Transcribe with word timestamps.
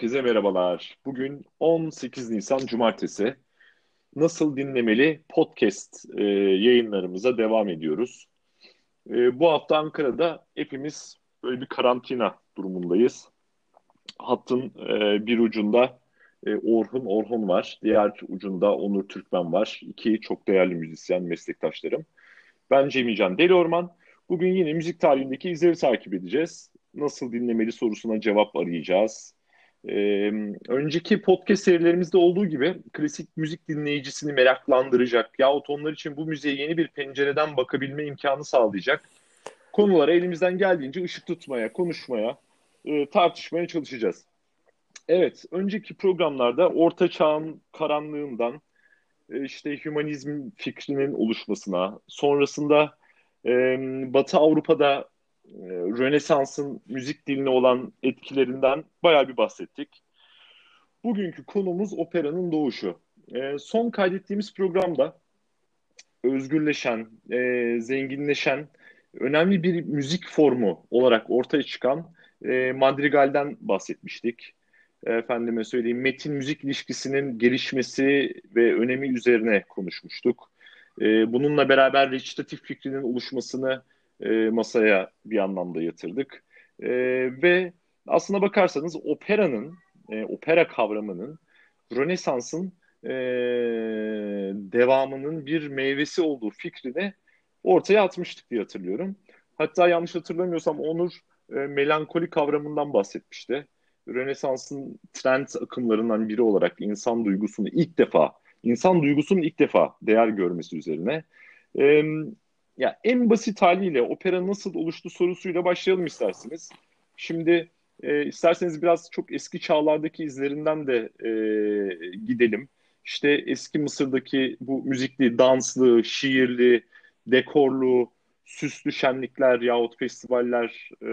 Herkese 0.00 0.22
merhabalar. 0.22 0.98
Bugün 1.04 1.44
18 1.60 2.30
Nisan 2.30 2.58
Cumartesi. 2.58 3.36
Nasıl 4.16 4.56
dinlemeli 4.56 5.22
podcast 5.28 6.04
e, 6.18 6.24
yayınlarımıza 6.24 7.38
devam 7.38 7.68
ediyoruz. 7.68 8.26
E, 9.10 9.40
bu 9.40 9.50
hafta 9.50 9.78
Ankara'da 9.78 10.46
hepimiz 10.54 11.16
böyle 11.42 11.60
bir 11.60 11.66
karantina 11.66 12.38
durumundayız. 12.56 13.28
Hattın 14.18 14.72
e, 14.88 15.26
bir 15.26 15.38
ucunda 15.38 16.00
e, 16.46 16.56
Orhun 16.56 17.06
Orhun 17.06 17.48
var. 17.48 17.78
Diğer 17.82 18.12
ucunda 18.28 18.76
Onur 18.76 19.08
Türkmen 19.08 19.52
var. 19.52 19.80
İki 19.82 20.20
çok 20.20 20.48
değerli 20.48 20.74
müzisyen 20.74 21.22
meslektaşlarım. 21.22 22.06
Ben 22.70 22.88
Cemican 22.88 23.38
Deli 23.38 23.54
Orman. 23.54 23.92
Bugün 24.28 24.54
yine 24.54 24.72
müzik 24.72 25.00
tarihindeki 25.00 25.50
izleri 25.50 25.76
takip 25.76 26.14
edeceğiz. 26.14 26.70
Nasıl 26.94 27.32
dinlemeli 27.32 27.72
sorusuna 27.72 28.20
cevap 28.20 28.56
arayacağız 28.56 29.39
ee, 29.88 30.30
önceki 30.68 31.22
podcast 31.22 31.62
serilerimizde 31.62 32.18
olduğu 32.18 32.46
gibi 32.46 32.74
klasik 32.92 33.36
müzik 33.36 33.68
dinleyicisini 33.68 34.32
meraklandıracak 34.32 35.38
yahut 35.38 35.70
onlar 35.70 35.92
için 35.92 36.16
bu 36.16 36.26
müziğe 36.26 36.54
yeni 36.54 36.76
bir 36.76 36.88
pencereden 36.88 37.56
bakabilme 37.56 38.04
imkanı 38.04 38.44
sağlayacak 38.44 39.02
konulara 39.72 40.12
elimizden 40.12 40.58
geldiğince 40.58 41.02
ışık 41.04 41.26
tutmaya, 41.26 41.72
konuşmaya, 41.72 42.38
e, 42.84 43.10
tartışmaya 43.10 43.66
çalışacağız. 43.66 44.24
Evet, 45.08 45.44
önceki 45.50 45.94
programlarda 45.94 46.68
Orta 46.68 47.08
Çağ'ın 47.08 47.60
karanlığından 47.72 48.60
e, 49.32 49.44
işte 49.44 49.84
hümanizm 49.84 50.50
fikrinin 50.56 51.14
oluşmasına, 51.14 51.98
sonrasında 52.08 52.96
e, 53.46 53.50
Batı 54.14 54.38
Avrupa'da 54.38 55.08
Rönesans'ın 55.98 56.80
müzik 56.88 57.26
diline 57.26 57.48
olan 57.48 57.92
etkilerinden 58.02 58.84
bayağı 59.02 59.28
bir 59.28 59.36
bahsettik. 59.36 60.02
Bugünkü 61.04 61.44
konumuz 61.44 61.92
operanın 61.98 62.52
doğuşu. 62.52 62.98
E, 63.34 63.58
son 63.58 63.90
kaydettiğimiz 63.90 64.54
programda 64.54 65.16
özgürleşen, 66.24 67.06
e, 67.30 67.76
zenginleşen, 67.80 68.68
önemli 69.14 69.62
bir 69.62 69.80
müzik 69.80 70.28
formu 70.28 70.86
olarak 70.90 71.30
ortaya 71.30 71.62
çıkan 71.62 72.06
e, 72.44 72.72
madrigalden 72.72 73.56
bahsetmiştik. 73.60 74.54
Efendime 75.06 75.64
söyleyeyim 75.64 76.00
metin 76.00 76.32
müzik 76.32 76.64
ilişkisinin 76.64 77.38
gelişmesi 77.38 78.34
ve 78.56 78.74
önemi 78.74 79.08
üzerine 79.08 79.64
konuşmuştuk. 79.68 80.50
E, 81.00 81.32
bununla 81.32 81.68
beraber 81.68 82.10
recitatif 82.10 82.62
fikrinin 82.62 83.02
oluşmasını 83.02 83.82
e, 84.20 84.50
masaya 84.50 85.10
bir 85.24 85.38
anlamda 85.38 85.82
yatırdık. 85.82 86.44
E, 86.82 86.90
ve 87.42 87.72
aslına 88.06 88.42
bakarsanız 88.42 88.96
operanın, 88.96 89.74
e, 90.10 90.24
opera 90.24 90.68
kavramının 90.68 91.38
Rönesans'ın 91.96 92.72
e, 93.04 93.10
devamının 94.54 95.46
bir 95.46 95.68
meyvesi 95.68 96.22
olduğu 96.22 96.50
fikrini 96.50 97.12
ortaya 97.62 98.04
atmıştık 98.04 98.50
diye 98.50 98.60
hatırlıyorum. 98.60 99.16
Hatta 99.54 99.88
yanlış 99.88 100.14
hatırlamıyorsam 100.14 100.80
Onur 100.80 101.12
e, 101.50 101.54
melankoli 101.54 102.30
kavramından 102.30 102.92
bahsetmişti. 102.92 103.66
Rönesans'ın 104.08 104.98
trend 105.12 105.46
akımlarından 105.62 106.28
biri 106.28 106.42
olarak 106.42 106.76
insan 106.78 107.24
duygusunu 107.24 107.68
ilk 107.68 107.98
defa, 107.98 108.32
insan 108.62 109.02
duygusunun 109.02 109.42
ilk 109.42 109.58
defa 109.58 109.94
değer 110.02 110.28
görmesi 110.28 110.78
üzerine. 110.78 111.24
E, 111.78 112.02
ya 112.80 112.98
en 113.04 113.30
basit 113.30 113.62
haliyle 113.62 114.02
opera 114.02 114.46
nasıl 114.46 114.74
oluştu 114.74 115.10
sorusuyla 115.10 115.64
başlayalım 115.64 116.06
isterseniz. 116.06 116.70
Şimdi 117.16 117.70
e, 118.02 118.26
isterseniz 118.26 118.82
biraz 118.82 119.10
çok 119.10 119.32
eski 119.32 119.60
çağlardaki 119.60 120.24
izlerinden 120.24 120.86
de 120.86 120.96
e, 120.96 121.30
gidelim. 122.16 122.68
İşte 123.04 123.30
eski 123.46 123.78
Mısır'daki 123.78 124.56
bu 124.60 124.84
müzikli, 124.84 125.38
danslı, 125.38 126.04
şiirli, 126.04 126.84
dekorlu, 127.26 128.10
süslü 128.44 128.92
şenlikler 128.92 129.60
yahut 129.60 129.98
festivaller 129.98 130.90
e, 131.02 131.08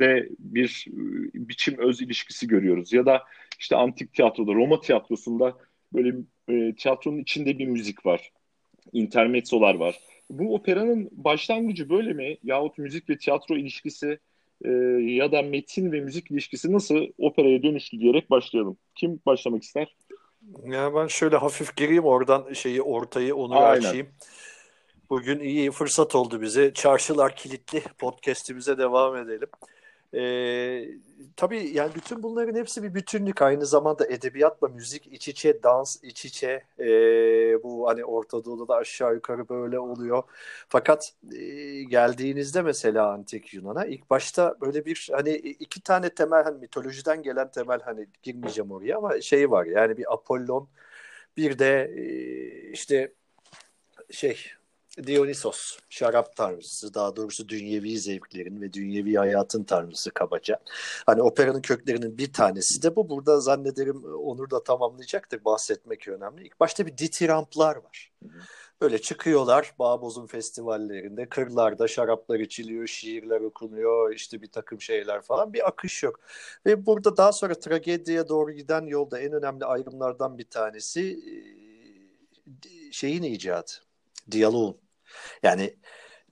de 0.00 0.28
bir 0.38 0.86
biçim 1.34 1.78
öz 1.78 2.00
ilişkisi 2.00 2.48
görüyoruz. 2.48 2.92
Ya 2.92 3.06
da 3.06 3.22
işte 3.58 3.76
antik 3.76 4.14
tiyatroda, 4.14 4.52
Roma 4.52 4.80
tiyatrosunda 4.80 5.56
böyle 5.92 6.16
e, 6.48 6.74
tiyatronun 6.74 7.18
içinde 7.18 7.58
bir 7.58 7.66
müzik 7.66 8.06
var. 8.06 8.32
Intermezzolar 8.92 9.74
var 9.74 9.98
bu 10.30 10.54
operanın 10.54 11.08
başlangıcı 11.12 11.90
böyle 11.90 12.12
mi? 12.12 12.36
Yahut 12.44 12.78
müzik 12.78 13.10
ve 13.10 13.18
tiyatro 13.18 13.56
ilişkisi 13.56 14.18
e, 14.64 14.70
ya 15.00 15.32
da 15.32 15.42
metin 15.42 15.92
ve 15.92 16.00
müzik 16.00 16.30
ilişkisi 16.30 16.72
nasıl 16.72 17.06
operaya 17.18 17.62
dönüştü 17.62 18.00
diyerek 18.00 18.30
başlayalım. 18.30 18.76
Kim 18.94 19.20
başlamak 19.26 19.62
ister? 19.62 19.96
Ya 20.64 20.94
ben 20.94 21.06
şöyle 21.06 21.36
hafif 21.36 21.76
gireyim 21.76 22.04
oradan 22.04 22.52
şeyi 22.52 22.82
ortayı 22.82 23.34
onu 23.34 23.58
Aynen. 23.58 23.78
açayım. 23.78 24.08
Bugün 25.10 25.40
iyi 25.40 25.70
fırsat 25.70 26.14
oldu 26.14 26.42
bize. 26.42 26.74
Çarşılar 26.74 27.36
kilitli 27.36 27.82
podcast'imize 27.98 28.78
devam 28.78 29.16
edelim. 29.16 29.48
E, 30.14 30.20
tabii 31.36 31.70
yani 31.74 31.94
bütün 31.94 32.22
bunların 32.22 32.54
hepsi 32.54 32.82
bir 32.82 32.94
bütünlük. 32.94 33.42
Aynı 33.42 33.66
zamanda 33.66 34.06
edebiyatla 34.06 34.68
müzik 34.68 35.06
iç 35.06 35.28
içe, 35.28 35.62
dans 35.62 35.96
iç 36.02 36.24
içe. 36.24 36.64
E, 36.78 36.86
bu 37.62 37.88
hani 37.88 38.04
Orta 38.04 38.44
Doğu'da 38.44 38.68
da 38.68 38.76
aşağı 38.76 39.14
yukarı 39.14 39.48
böyle 39.48 39.78
oluyor. 39.78 40.22
Fakat 40.68 41.12
e, 41.32 41.38
geldiğinizde 41.82 42.62
mesela 42.62 43.12
Antik 43.12 43.54
Yunan'a 43.54 43.84
ilk 43.84 44.10
başta 44.10 44.56
böyle 44.60 44.84
bir 44.86 45.08
hani 45.12 45.30
iki 45.34 45.80
tane 45.82 46.10
temel 46.14 46.44
hani 46.44 46.58
mitolojiden 46.58 47.22
gelen 47.22 47.50
temel 47.50 47.80
hani 47.80 48.06
girmeyeceğim 48.22 48.70
oraya 48.70 48.96
ama 48.96 49.20
şey 49.20 49.50
var 49.50 49.66
yani 49.66 49.96
bir 49.96 50.12
Apollon 50.14 50.68
bir 51.36 51.58
de 51.58 51.92
e, 51.96 52.70
işte 52.72 53.12
şey 54.10 54.52
Dionysos, 55.06 55.78
şarap 55.88 56.36
tanrısı, 56.36 56.94
daha 56.94 57.16
doğrusu 57.16 57.48
dünyevi 57.48 57.98
zevklerin 57.98 58.60
ve 58.60 58.72
dünyevi 58.72 59.14
hayatın 59.14 59.64
tanrısı 59.64 60.10
kabaca. 60.10 60.58
Hani 61.06 61.22
operanın 61.22 61.62
köklerinin 61.62 62.18
bir 62.18 62.32
tanesi 62.32 62.82
de 62.82 62.96
bu. 62.96 63.08
Burada 63.08 63.40
zannederim 63.40 64.04
Onur 64.04 64.50
da 64.50 64.62
tamamlayacaktır. 64.62 65.44
Bahsetmek 65.44 66.08
önemli. 66.08 66.46
İlk 66.46 66.60
başta 66.60 66.86
bir 66.86 66.98
ditiramplar 66.98 67.76
var. 67.76 68.12
Böyle 68.80 69.00
çıkıyorlar 69.00 69.74
Bağboz'un 69.78 70.26
festivallerinde, 70.26 71.28
kırlarda 71.28 71.88
şaraplar 71.88 72.40
içiliyor, 72.40 72.86
şiirler 72.86 73.40
okunuyor, 73.40 74.14
işte 74.14 74.42
bir 74.42 74.50
takım 74.50 74.80
şeyler 74.80 75.22
falan. 75.22 75.52
Bir 75.52 75.68
akış 75.68 76.02
yok. 76.02 76.20
Ve 76.66 76.86
burada 76.86 77.16
daha 77.16 77.32
sonra 77.32 77.54
tragediye 77.54 78.28
doğru 78.28 78.52
giden 78.52 78.86
yolda 78.86 79.20
en 79.20 79.32
önemli 79.32 79.64
ayrımlardan 79.64 80.38
bir 80.38 80.50
tanesi 80.50 81.20
şeyin 82.92 83.22
icadı 83.22 83.89
diyaloğun. 84.32 84.76
Yani 85.42 85.74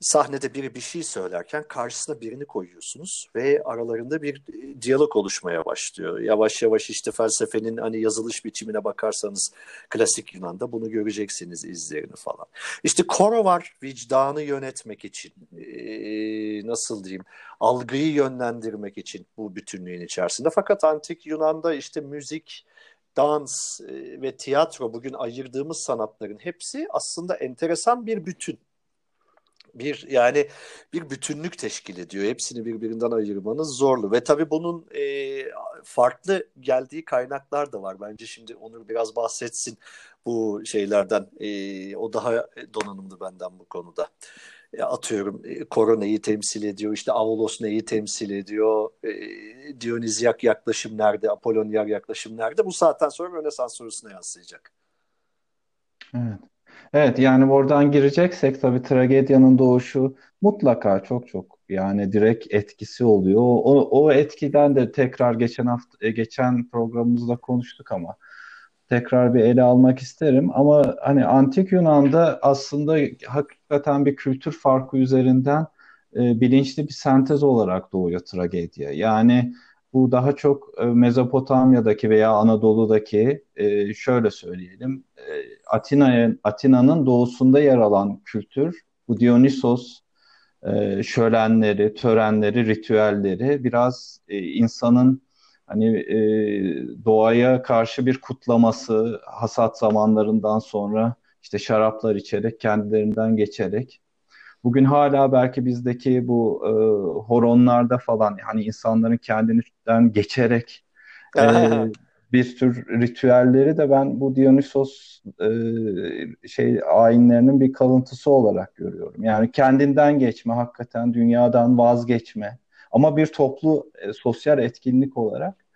sahnede 0.01 0.55
biri 0.55 0.75
bir 0.75 0.81
şey 0.81 1.03
söylerken 1.03 1.65
karşısına 1.69 2.21
birini 2.21 2.45
koyuyorsunuz 2.45 3.27
ve 3.35 3.63
aralarında 3.65 4.23
bir 4.23 4.37
e, 4.37 4.83
diyalog 4.83 5.17
oluşmaya 5.17 5.65
başlıyor. 5.65 6.21
Yavaş 6.21 6.63
yavaş 6.63 6.91
işte 6.91 7.13
felsefenin 7.13 7.77
hani 7.77 8.01
yazılış 8.01 8.45
biçimine 8.45 8.85
bakarsanız 8.85 9.53
klasik 9.91 10.35
Yunan'da 10.35 10.73
bunu 10.73 10.91
göreceksiniz 10.91 11.65
izlerini 11.65 12.17
falan. 12.17 12.47
İşte 12.85 13.03
koro 13.07 13.45
var 13.45 13.75
vicdanı 13.83 14.43
yönetmek 14.43 15.05
için 15.05 15.33
ee, 15.59 16.67
nasıl 16.67 17.05
diyeyim 17.05 17.25
algıyı 17.61 18.13
yönlendirmek 18.13 18.99
için 18.99 19.27
bu 19.37 19.57
bütünlüğün 19.57 20.01
içerisinde. 20.01 20.49
Fakat 20.51 20.85
antik 20.85 21.27
Yunan'da 21.27 21.75
işte 21.75 22.01
müzik, 22.01 22.67
dans 23.19 23.81
e, 23.81 24.23
ve 24.23 24.37
tiyatro 24.37 24.93
bugün 24.93 25.13
ayırdığımız 25.13 25.77
sanatların 25.77 26.39
hepsi 26.39 26.87
aslında 26.91 27.37
enteresan 27.37 28.07
bir 28.07 28.27
bütün. 28.27 28.59
Bir 29.75 30.07
yani 30.09 30.49
bir 30.93 31.11
bütünlük 31.11 31.59
teşkil 31.59 31.99
ediyor. 31.99 32.25
Hepsini 32.25 32.65
birbirinden 32.65 33.11
ayırmanız 33.11 33.77
zorlu 33.77 34.13
ve 34.13 34.25
tabii 34.25 34.51
bunun 34.51 34.87
e, 34.95 35.03
farklı 35.85 36.49
geldiği 36.61 37.05
kaynaklar 37.05 37.73
da 37.73 37.83
var. 37.83 38.01
Bence 38.01 38.27
şimdi 38.27 38.55
Onur 38.55 38.89
biraz 38.89 39.17
bahsetsin 39.17 39.79
bu 40.27 40.63
şeylerden. 40.65 41.31
E, 41.41 41.97
o 41.97 42.13
daha 42.13 42.47
donanımlı 42.75 43.21
benden 43.21 43.59
bu 43.59 43.65
konuda. 43.65 44.09
E, 44.73 44.83
atıyorum 44.83 45.43
e, 45.45 45.65
Koro 45.65 46.01
neyi 46.01 46.21
temsil 46.21 46.63
ediyor, 46.63 46.93
işte 46.93 47.13
Avalos 47.13 47.61
neyi 47.61 47.85
temsil 47.85 48.31
ediyor, 48.31 48.91
e, 49.05 49.81
Dionizyak 49.81 50.45
yaklaşım 50.45 50.99
nerede, 50.99 51.31
Apollonyar 51.31 51.87
yaklaşım 51.87 52.37
nerede? 52.37 52.67
Bu 52.67 52.73
saatten 52.73 53.09
sonra 53.09 53.39
Rönesans 53.39 53.75
sorusuna 53.77 54.11
yansıyacak. 54.13 54.73
Evet. 56.15 56.39
Evet 56.93 57.19
yani 57.19 57.53
oradan 57.53 57.93
gireceksek 57.93 58.61
tabii 58.61 58.83
tragedyanın 58.83 59.59
doğuşu 59.59 60.17
mutlaka 60.43 61.03
çok 61.03 61.29
çok 61.29 61.59
yani 61.69 62.13
direkt 62.13 62.55
etkisi 62.55 63.05
oluyor. 63.05 63.41
O, 63.43 63.89
o 63.91 64.13
etkiden 64.13 64.77
de 64.77 64.93
tekrar 64.93 65.35
geçen 65.35 65.67
hafta 65.67 66.09
geçen 66.09 66.69
programımızda 66.71 67.37
konuştuk 67.37 67.93
ama 67.93 68.17
tekrar 68.89 69.35
bir 69.35 69.41
ele 69.41 69.63
almak 69.63 69.99
isterim. 69.99 70.51
Ama 70.55 70.97
hani 71.03 71.25
antik 71.27 71.73
Yunan'da 71.73 72.39
aslında 72.43 72.99
hakikaten 73.27 74.07
bir 74.07 74.17
kültür 74.17 74.53
farkı 74.53 74.97
üzerinden 74.97 75.67
e, 76.17 76.41
bilinçli 76.41 76.89
bir 76.89 76.93
sentez 76.93 77.43
olarak 77.43 77.93
doğuyor 77.93 78.21
tragedya. 78.21 78.93
Yani 78.93 79.55
Bu 79.93 80.13
daha 80.13 80.33
çok 80.37 80.71
e, 80.79 80.85
Mezopotamya'daki 80.85 82.11
veya 82.11 82.31
Anadolu'daki 82.33 83.45
e, 83.57 83.95
şöyle 83.95 84.31
söyleyelim 84.31 85.05
e, 85.17 85.23
Atina'nın 86.45 87.07
doğusunda 87.07 87.61
yer 87.61 87.79
alan 87.79 88.21
kültür 88.25 88.83
bu 89.09 89.21
Dionysos 89.21 90.01
şölenleri, 91.03 91.95
törenleri, 91.95 92.67
ritüelleri 92.67 93.65
biraz 93.65 94.21
insanın 94.29 95.23
hani 95.69 96.07
doğaya 97.05 97.63
karşı 97.63 98.07
bir 98.07 98.21
kutlaması 98.21 99.21
hasat 99.27 99.79
zamanlarından 99.79 100.59
sonra 100.59 101.15
işte 101.43 101.59
şaraplar 101.59 102.15
içerek 102.15 102.61
kendilerinden 102.61 103.37
geçerek 103.37 104.01
Bugün 104.65 104.85
hala 104.85 105.33
belki 105.33 105.65
bizdeki 105.65 106.29
bu 106.29 106.63
e, 106.67 106.71
horonlarda 107.21 107.99
falan 107.99 108.39
hani 108.47 108.63
insanların 108.65 109.17
kendinden 109.17 110.13
geçerek 110.13 110.85
e, 111.39 111.43
bir 112.33 112.57
tür 112.57 112.87
ritüelleri 113.01 113.77
de 113.77 113.91
ben 113.91 114.21
bu 114.21 114.37
Dionysos 114.37 115.23
e, 115.41 115.49
şey 116.49 116.81
ayinlerinin 116.95 117.61
bir 117.61 117.73
kalıntısı 117.73 118.31
olarak 118.31 118.77
görüyorum. 118.77 119.25
Yani 119.25 119.53
kendinden 119.53 120.19
geçme, 120.19 120.55
hakikaten 120.55 121.15
dünyadan 121.15 121.79
vazgeçme 121.79 122.59
ama 122.93 123.17
bir 123.17 123.27
toplu 123.27 123.91
e, 123.99 124.13
sosyal 124.13 124.59
etkinlik 124.59 125.17
olarak 125.17 125.69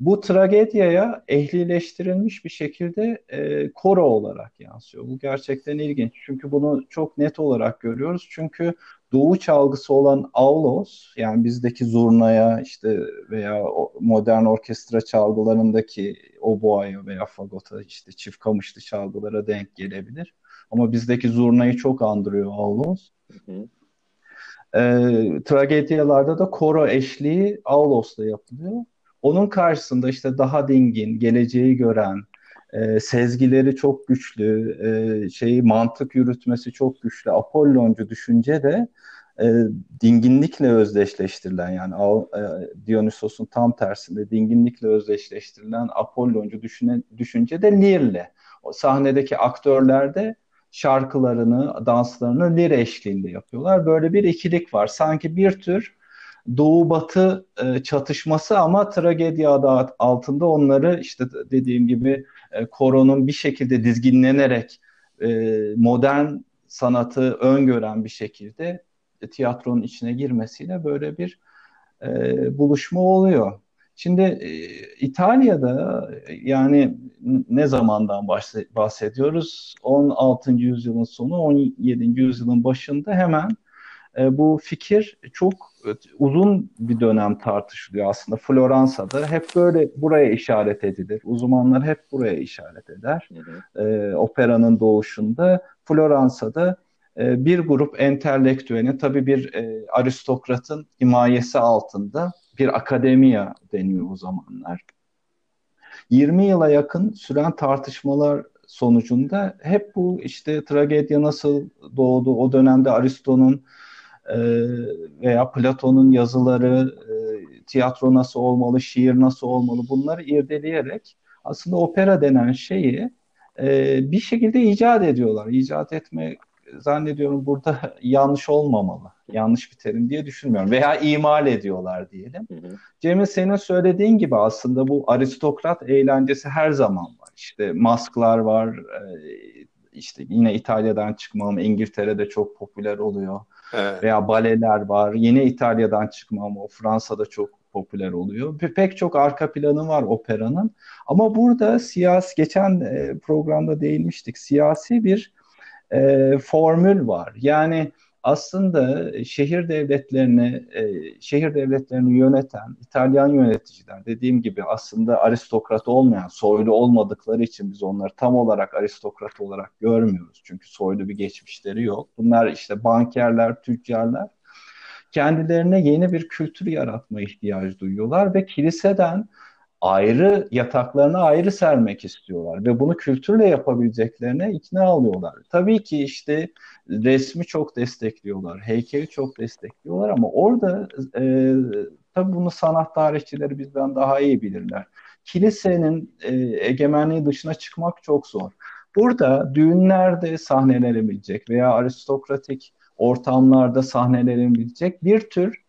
bu 0.00 0.20
tragedyaya 0.20 1.24
ehlileştirilmiş 1.28 2.44
bir 2.44 2.50
şekilde 2.50 3.24
e, 3.28 3.70
koro 3.72 4.04
olarak 4.04 4.60
yansıyor. 4.60 5.08
Bu 5.08 5.18
gerçekten 5.18 5.78
ilginç. 5.78 6.12
Çünkü 6.26 6.52
bunu 6.52 6.82
çok 6.88 7.18
net 7.18 7.38
olarak 7.38 7.80
görüyoruz. 7.80 8.26
Çünkü 8.30 8.74
doğu 9.12 9.38
çalgısı 9.38 9.94
olan 9.94 10.30
aulos 10.34 11.12
yani 11.16 11.44
bizdeki 11.44 11.84
zurnaya 11.84 12.60
işte 12.60 13.00
veya 13.30 13.64
modern 14.00 14.44
orkestra 14.44 15.00
çalgılarındaki 15.00 16.16
oboaya 16.40 17.06
veya 17.06 17.26
fagota 17.26 17.82
işte 17.82 18.12
çift 18.12 18.38
kamışlı 18.38 18.80
çalgılara 18.80 19.46
denk 19.46 19.76
gelebilir. 19.76 20.34
Ama 20.70 20.92
bizdeki 20.92 21.28
zurnayı 21.28 21.76
çok 21.76 22.02
andırıyor 22.02 22.52
aulos. 22.52 23.08
Hı 23.32 23.52
hı. 23.52 23.68
E, 24.74 24.80
tragedyalarda 25.44 26.38
da 26.38 26.50
koro 26.50 26.86
eşliği 26.88 27.60
aulos'la 27.64 28.26
yapılıyor. 28.26 28.84
Onun 29.22 29.46
karşısında 29.46 30.08
işte 30.08 30.38
daha 30.38 30.68
dingin, 30.68 31.18
geleceği 31.18 31.76
gören, 31.76 32.22
e, 32.72 33.00
sezgileri 33.00 33.76
çok 33.76 34.08
güçlü, 34.08 34.78
e, 35.26 35.30
şeyi 35.30 35.62
mantık 35.62 36.14
yürütmesi 36.14 36.72
çok 36.72 37.02
güçlü 37.02 37.30
Apolloncu 37.30 38.08
düşünce 38.08 38.62
de 38.62 38.88
e, 39.42 39.52
dinginlikle 40.00 40.68
özdeşleştirilen 40.68 41.70
yani 41.70 41.94
e, 42.36 42.40
Dionysos'un 42.86 43.46
tam 43.46 43.76
tersinde 43.76 44.30
dinginlikle 44.30 44.88
özdeşleştirilen 44.88 45.88
Apolloncu 45.94 46.62
düşünce 47.18 47.62
de 47.62 47.72
Lir'le. 47.72 48.26
O 48.62 48.72
sahnedeki 48.72 49.38
aktörler 49.38 50.14
de 50.14 50.34
şarkılarını, 50.72 51.86
danslarını 51.86 52.56
lir 52.56 52.70
eşliğinde 52.70 53.30
yapıyorlar. 53.30 53.86
Böyle 53.86 54.12
bir 54.12 54.24
ikilik 54.24 54.74
var. 54.74 54.86
Sanki 54.86 55.36
bir 55.36 55.60
tür 55.60 55.96
Doğu 56.56 56.90
Batı 56.90 57.46
e, 57.62 57.82
çatışması 57.82 58.58
ama 58.58 58.88
tragedi 58.88 59.48
adı 59.48 59.94
altında 59.98 60.46
onları 60.46 61.00
işte 61.00 61.24
dediğim 61.50 61.88
gibi 61.88 62.26
e, 62.52 62.66
koronun 62.66 63.26
bir 63.26 63.32
şekilde 63.32 63.84
dizginlenerek 63.84 64.80
e, 65.22 65.28
modern 65.76 66.36
sanatı 66.66 67.32
öngören 67.32 68.04
bir 68.04 68.08
şekilde 68.08 68.84
tiyatronun 69.30 69.82
içine 69.82 70.12
girmesiyle 70.12 70.84
böyle 70.84 71.18
bir 71.18 71.38
buluşma 72.58 73.00
oluyor. 73.00 73.61
Şimdi 74.02 74.22
e, 74.22 74.48
İtalya'da 75.00 76.08
yani 76.42 76.94
ne 77.50 77.66
zamandan 77.66 78.28
bahsediyoruz? 78.76 79.74
16. 79.82 80.52
yüzyılın 80.52 81.04
sonu, 81.04 81.36
17. 81.36 82.20
yüzyılın 82.20 82.64
başında 82.64 83.12
hemen 83.12 83.50
e, 84.18 84.38
bu 84.38 84.60
fikir 84.62 85.18
çok 85.32 85.52
e, 85.86 85.90
uzun 86.18 86.70
bir 86.78 87.00
dönem 87.00 87.38
tartışılıyor 87.38 88.10
aslında. 88.10 88.36
Floransa'da 88.36 89.26
hep 89.30 89.46
böyle 89.56 89.90
buraya 89.96 90.30
işaret 90.30 90.84
edilir. 90.84 91.20
Uzmanlar 91.24 91.84
hep 91.84 92.12
buraya 92.12 92.36
işaret 92.36 92.90
eder. 92.90 93.28
Hı 93.32 93.80
hı. 93.80 93.88
E, 93.88 94.16
operanın 94.16 94.80
doğuşunda 94.80 95.62
Floransa'da 95.84 96.76
e, 97.18 97.44
bir 97.44 97.58
grup 97.58 98.00
entelektüelin 98.00 98.98
tabii 98.98 99.26
bir 99.26 99.54
e, 99.54 99.86
aristokratın 99.92 100.86
himayesi 101.00 101.58
altında 101.58 102.32
bir 102.58 102.76
akademiya 102.76 103.54
deniyor 103.72 104.10
o 104.10 104.16
zamanlar. 104.16 104.80
20 106.10 106.46
yıla 106.46 106.68
yakın 106.70 107.12
süren 107.12 107.56
tartışmalar 107.56 108.46
sonucunda 108.66 109.56
hep 109.62 109.94
bu 109.96 110.20
işte 110.22 110.64
tragedya 110.64 111.22
nasıl 111.22 111.68
doğdu, 111.96 112.36
o 112.36 112.52
dönemde 112.52 112.90
Aristo'nun 112.90 113.64
e, 114.28 114.38
veya 115.20 115.50
Platon'un 115.50 116.12
yazıları, 116.12 116.94
e, 117.08 117.12
tiyatro 117.64 118.14
nasıl 118.14 118.40
olmalı, 118.40 118.80
şiir 118.80 119.20
nasıl 119.20 119.46
olmalı 119.46 119.82
bunları 119.88 120.22
irdeleyerek 120.22 121.16
aslında 121.44 121.76
opera 121.76 122.20
denen 122.20 122.52
şeyi 122.52 123.10
e, 123.58 123.98
bir 124.12 124.20
şekilde 124.20 124.62
icat 124.62 125.04
ediyorlar. 125.04 125.46
İcat 125.46 125.92
etme 125.92 126.36
zannediyorum 126.78 127.46
burada 127.46 127.96
yanlış 128.02 128.48
olmamalı. 128.48 129.12
Yanlış 129.32 129.72
bir 129.72 129.76
terim 129.76 130.10
diye 130.10 130.26
düşünmüyorum. 130.26 130.70
Veya 130.70 130.96
imal 130.96 131.46
ediyorlar 131.46 132.10
diyelim. 132.10 132.46
Hı 132.50 132.54
hı. 132.54 132.76
Cemil 133.00 133.26
senin 133.26 133.56
söylediğin 133.56 134.18
gibi 134.18 134.36
aslında 134.36 134.88
bu 134.88 135.04
aristokrat 135.06 135.90
eğlencesi 135.90 136.48
her 136.48 136.70
zaman 136.70 137.04
var. 137.04 137.28
İşte 137.36 137.72
masklar 137.72 138.38
var. 138.38 138.76
işte 139.92 140.24
yine 140.28 140.54
İtalya'dan 140.54 141.12
çıkmam 141.14 141.58
İngiltere'de 141.58 142.28
çok 142.28 142.56
popüler 142.56 142.98
oluyor. 142.98 143.40
Evet. 143.74 144.02
Veya 144.02 144.28
baleler 144.28 144.80
var. 144.86 145.14
Yine 145.14 145.44
İtalya'dan 145.44 146.06
çıkma 146.06 146.44
ama 146.46 146.60
o 146.62 146.68
Fransa'da 146.68 147.26
çok 147.26 147.50
popüler 147.72 148.12
oluyor. 148.12 148.58
Pek 148.58 148.96
çok 148.96 149.16
arka 149.16 149.52
planı 149.52 149.88
var 149.88 150.02
operanın. 150.02 150.70
Ama 151.06 151.34
burada 151.34 151.78
siyasi, 151.78 152.36
geçen 152.36 152.80
e, 152.80 153.18
programda 153.18 153.80
değinmiştik, 153.80 154.38
siyasi 154.38 155.04
bir 155.04 155.32
e, 155.92 156.32
formül 156.38 157.06
var. 157.06 157.32
Yani 157.36 157.92
aslında 158.22 159.12
şehir 159.24 159.68
devletlerini 159.68 160.66
e, 160.72 160.82
şehir 161.20 161.54
devletlerini 161.54 162.18
yöneten 162.18 162.76
İtalyan 162.80 163.28
yöneticiler 163.28 164.06
dediğim 164.06 164.42
gibi 164.42 164.64
aslında 164.64 165.20
aristokrat 165.20 165.88
olmayan 165.88 166.28
soylu 166.28 166.74
olmadıkları 166.74 167.42
için 167.42 167.72
biz 167.72 167.82
onları 167.82 168.12
tam 168.16 168.36
olarak 168.36 168.74
aristokrat 168.74 169.40
olarak 169.40 169.80
görmüyoruz. 169.80 170.40
Çünkü 170.44 170.68
soylu 170.68 171.08
bir 171.08 171.14
geçmişleri 171.14 171.82
yok. 171.82 172.08
Bunlar 172.18 172.46
işte 172.46 172.84
bankerler, 172.84 173.62
tüccarlar 173.62 174.28
kendilerine 175.12 175.80
yeni 175.80 176.12
bir 176.12 176.28
kültür 176.28 176.66
yaratma 176.66 177.20
ihtiyacı 177.20 177.78
duyuyorlar 177.78 178.34
ve 178.34 178.46
kiliseden 178.46 179.28
ayrı 179.82 180.48
yataklarını 180.50 181.18
ayrı 181.18 181.52
sermek 181.52 182.04
istiyorlar 182.04 182.64
ve 182.64 182.80
bunu 182.80 182.96
kültürle 182.96 183.46
yapabileceklerine 183.46 184.52
ikna 184.52 184.84
alıyorlar. 184.84 185.34
Tabii 185.50 185.82
ki 185.82 186.04
işte 186.04 186.48
resmi 186.88 187.46
çok 187.46 187.76
destekliyorlar, 187.76 188.60
heykeli 188.60 189.08
çok 189.08 189.38
destekliyorlar 189.38 190.08
ama 190.08 190.28
orada 190.28 190.88
e, 191.18 191.54
tabii 192.14 192.32
bunu 192.32 192.50
sanat 192.50 192.94
tarihçileri 192.94 193.58
bizden 193.58 193.94
daha 193.94 194.20
iyi 194.20 194.42
bilirler. 194.42 194.86
Kilisenin 195.24 196.14
e, 196.22 196.34
egemenliği 196.66 197.26
dışına 197.26 197.54
çıkmak 197.54 198.02
çok 198.02 198.26
zor. 198.26 198.50
Burada 198.96 199.54
düğünlerde 199.54 200.38
sahnelenebilecek 200.38 201.50
veya 201.50 201.72
aristokratik 201.72 202.74
ortamlarda 202.96 203.82
sahnelenebilecek 203.82 205.04
bir 205.04 205.30
tür 205.30 205.61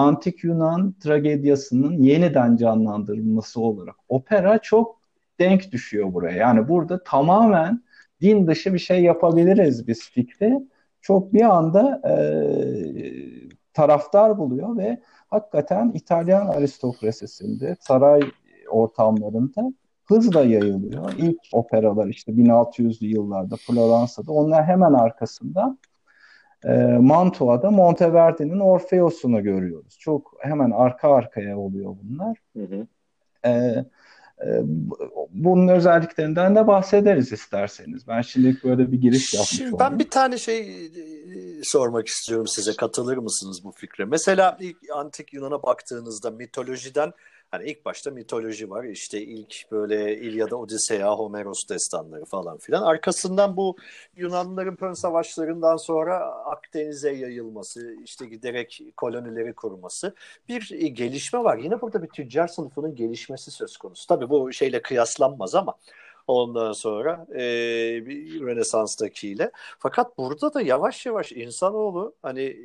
antik 0.00 0.44
Yunan 0.44 0.92
tragedyasının 0.92 2.02
yeniden 2.02 2.56
canlandırılması 2.56 3.60
olarak 3.60 3.96
opera 4.08 4.58
çok 4.58 5.00
denk 5.38 5.72
düşüyor 5.72 6.14
buraya. 6.14 6.36
Yani 6.36 6.68
burada 6.68 7.04
tamamen 7.04 7.82
din 8.20 8.46
dışı 8.46 8.74
bir 8.74 8.78
şey 8.78 9.02
yapabiliriz 9.02 9.88
biz 9.88 10.10
fikri. 10.10 10.60
Çok 11.00 11.32
bir 11.32 11.56
anda 11.56 12.00
e, 12.08 12.14
taraftar 13.74 14.38
buluyor 14.38 14.76
ve 14.76 15.00
hakikaten 15.28 15.92
İtalyan 15.94 16.46
aristokrasisinde 16.46 17.76
saray 17.80 18.20
ortamlarında 18.70 19.72
hızla 20.04 20.42
yayılıyor. 20.42 21.12
İlk 21.18 21.38
operalar 21.52 22.06
işte 22.06 22.32
1600'lü 22.32 23.06
yıllarda 23.06 23.56
Floransa'da 23.56 24.32
onlar 24.32 24.64
hemen 24.64 24.92
arkasında 24.92 25.78
e, 26.64 26.72
Mantua'da 27.00 27.70
Monteverdi'nin 27.70 28.60
Orfeos'unu 28.60 29.42
görüyoruz. 29.42 29.98
Çok 29.98 30.36
hemen 30.40 30.70
arka 30.70 31.14
arkaya 31.14 31.58
oluyor 31.58 31.96
bunlar. 32.02 32.36
Hı 32.56 32.62
hı. 32.62 32.86
E, 33.46 33.84
bunun 35.30 35.68
özelliklerinden 35.68 36.56
de 36.56 36.66
bahsederiz 36.66 37.32
isterseniz. 37.32 38.08
Ben 38.08 38.20
şimdilik 38.20 38.64
böyle 38.64 38.92
bir 38.92 39.00
giriş 39.00 39.34
yapmış 39.34 39.50
Şimdi 39.50 39.78
ben 39.78 39.98
bir 39.98 40.10
tane 40.10 40.38
şey 40.38 40.86
e, 40.86 40.90
sormak 41.62 42.06
istiyorum 42.06 42.46
size. 42.46 42.76
Katılır 42.76 43.16
mısınız 43.16 43.64
bu 43.64 43.72
fikre? 43.72 44.04
Mesela 44.04 44.56
ilk 44.60 44.76
antik 44.94 45.32
Yunan'a 45.32 45.62
baktığınızda 45.62 46.30
mitolojiden 46.30 47.12
Hani 47.50 47.70
ilk 47.70 47.84
başta 47.84 48.10
mitoloji 48.10 48.70
var. 48.70 48.84
İşte 48.84 49.22
ilk 49.22 49.66
böyle 49.72 50.16
İlyada, 50.16 50.56
Odiseya, 50.56 51.14
Homeros 51.14 51.68
destanları 51.68 52.24
falan 52.24 52.58
filan. 52.58 52.82
Arkasından 52.82 53.56
bu 53.56 53.76
Yunanlıların 54.16 54.76
Pön 54.76 54.92
Savaşlarından 54.92 55.76
sonra 55.76 56.18
Akdeniz'e 56.44 57.10
yayılması, 57.10 57.96
işte 58.04 58.26
giderek 58.26 58.82
kolonileri 58.96 59.52
kurması 59.54 60.14
bir 60.48 60.68
gelişme 60.88 61.44
var. 61.44 61.58
Yine 61.58 61.80
burada 61.80 62.02
bir 62.02 62.08
tüccar 62.08 62.48
sınıfının 62.48 62.94
gelişmesi 62.94 63.50
söz 63.50 63.76
konusu. 63.76 64.06
Tabii 64.06 64.30
bu 64.30 64.52
şeyle 64.52 64.82
kıyaslanmaz 64.82 65.54
ama 65.54 65.74
ondan 66.26 66.72
sonra 66.72 67.26
e, 67.34 67.42
Rönesans'takiyle. 68.40 69.50
Fakat 69.78 70.18
burada 70.18 70.54
da 70.54 70.60
yavaş 70.60 71.06
yavaş 71.06 71.32
insanoğlu 71.32 72.14
hani 72.22 72.56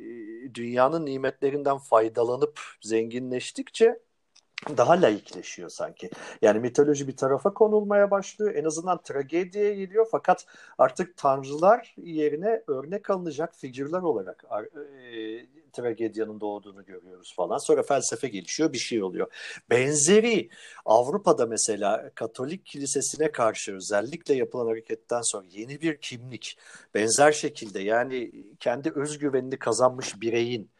dünyanın 0.54 1.06
nimetlerinden 1.06 1.78
faydalanıp 1.78 2.60
zenginleştikçe 2.82 3.98
daha 4.76 5.02
laikleşiyor 5.02 5.68
sanki. 5.68 6.10
Yani 6.42 6.60
mitoloji 6.60 7.08
bir 7.08 7.16
tarafa 7.16 7.54
konulmaya 7.54 8.10
başlıyor. 8.10 8.54
En 8.54 8.64
azından 8.64 9.02
tragediye 9.02 9.74
geliyor 9.74 10.06
fakat 10.10 10.46
artık 10.78 11.16
tanrılar 11.16 11.94
yerine 11.96 12.62
örnek 12.66 13.10
alınacak 13.10 13.56
figürler 13.56 14.02
olarak 14.02 14.44
e, 15.12 15.46
tragedyanın 15.72 16.40
doğduğunu 16.40 16.84
görüyoruz 16.84 17.34
falan. 17.36 17.58
Sonra 17.58 17.82
felsefe 17.82 18.28
gelişiyor, 18.28 18.72
bir 18.72 18.78
şey 18.78 19.02
oluyor. 19.02 19.32
Benzeri 19.70 20.48
Avrupa'da 20.84 21.46
mesela 21.46 22.10
Katolik 22.14 22.66
kilisesine 22.66 23.32
karşı 23.32 23.74
özellikle 23.74 24.34
yapılan 24.34 24.66
hareketten 24.66 25.20
sonra 25.22 25.46
yeni 25.50 25.80
bir 25.80 25.96
kimlik 25.96 26.58
benzer 26.94 27.32
şekilde 27.32 27.80
yani 27.80 28.32
kendi 28.60 28.90
özgüvenini 28.90 29.58
kazanmış 29.58 30.20
bireyin 30.20 30.70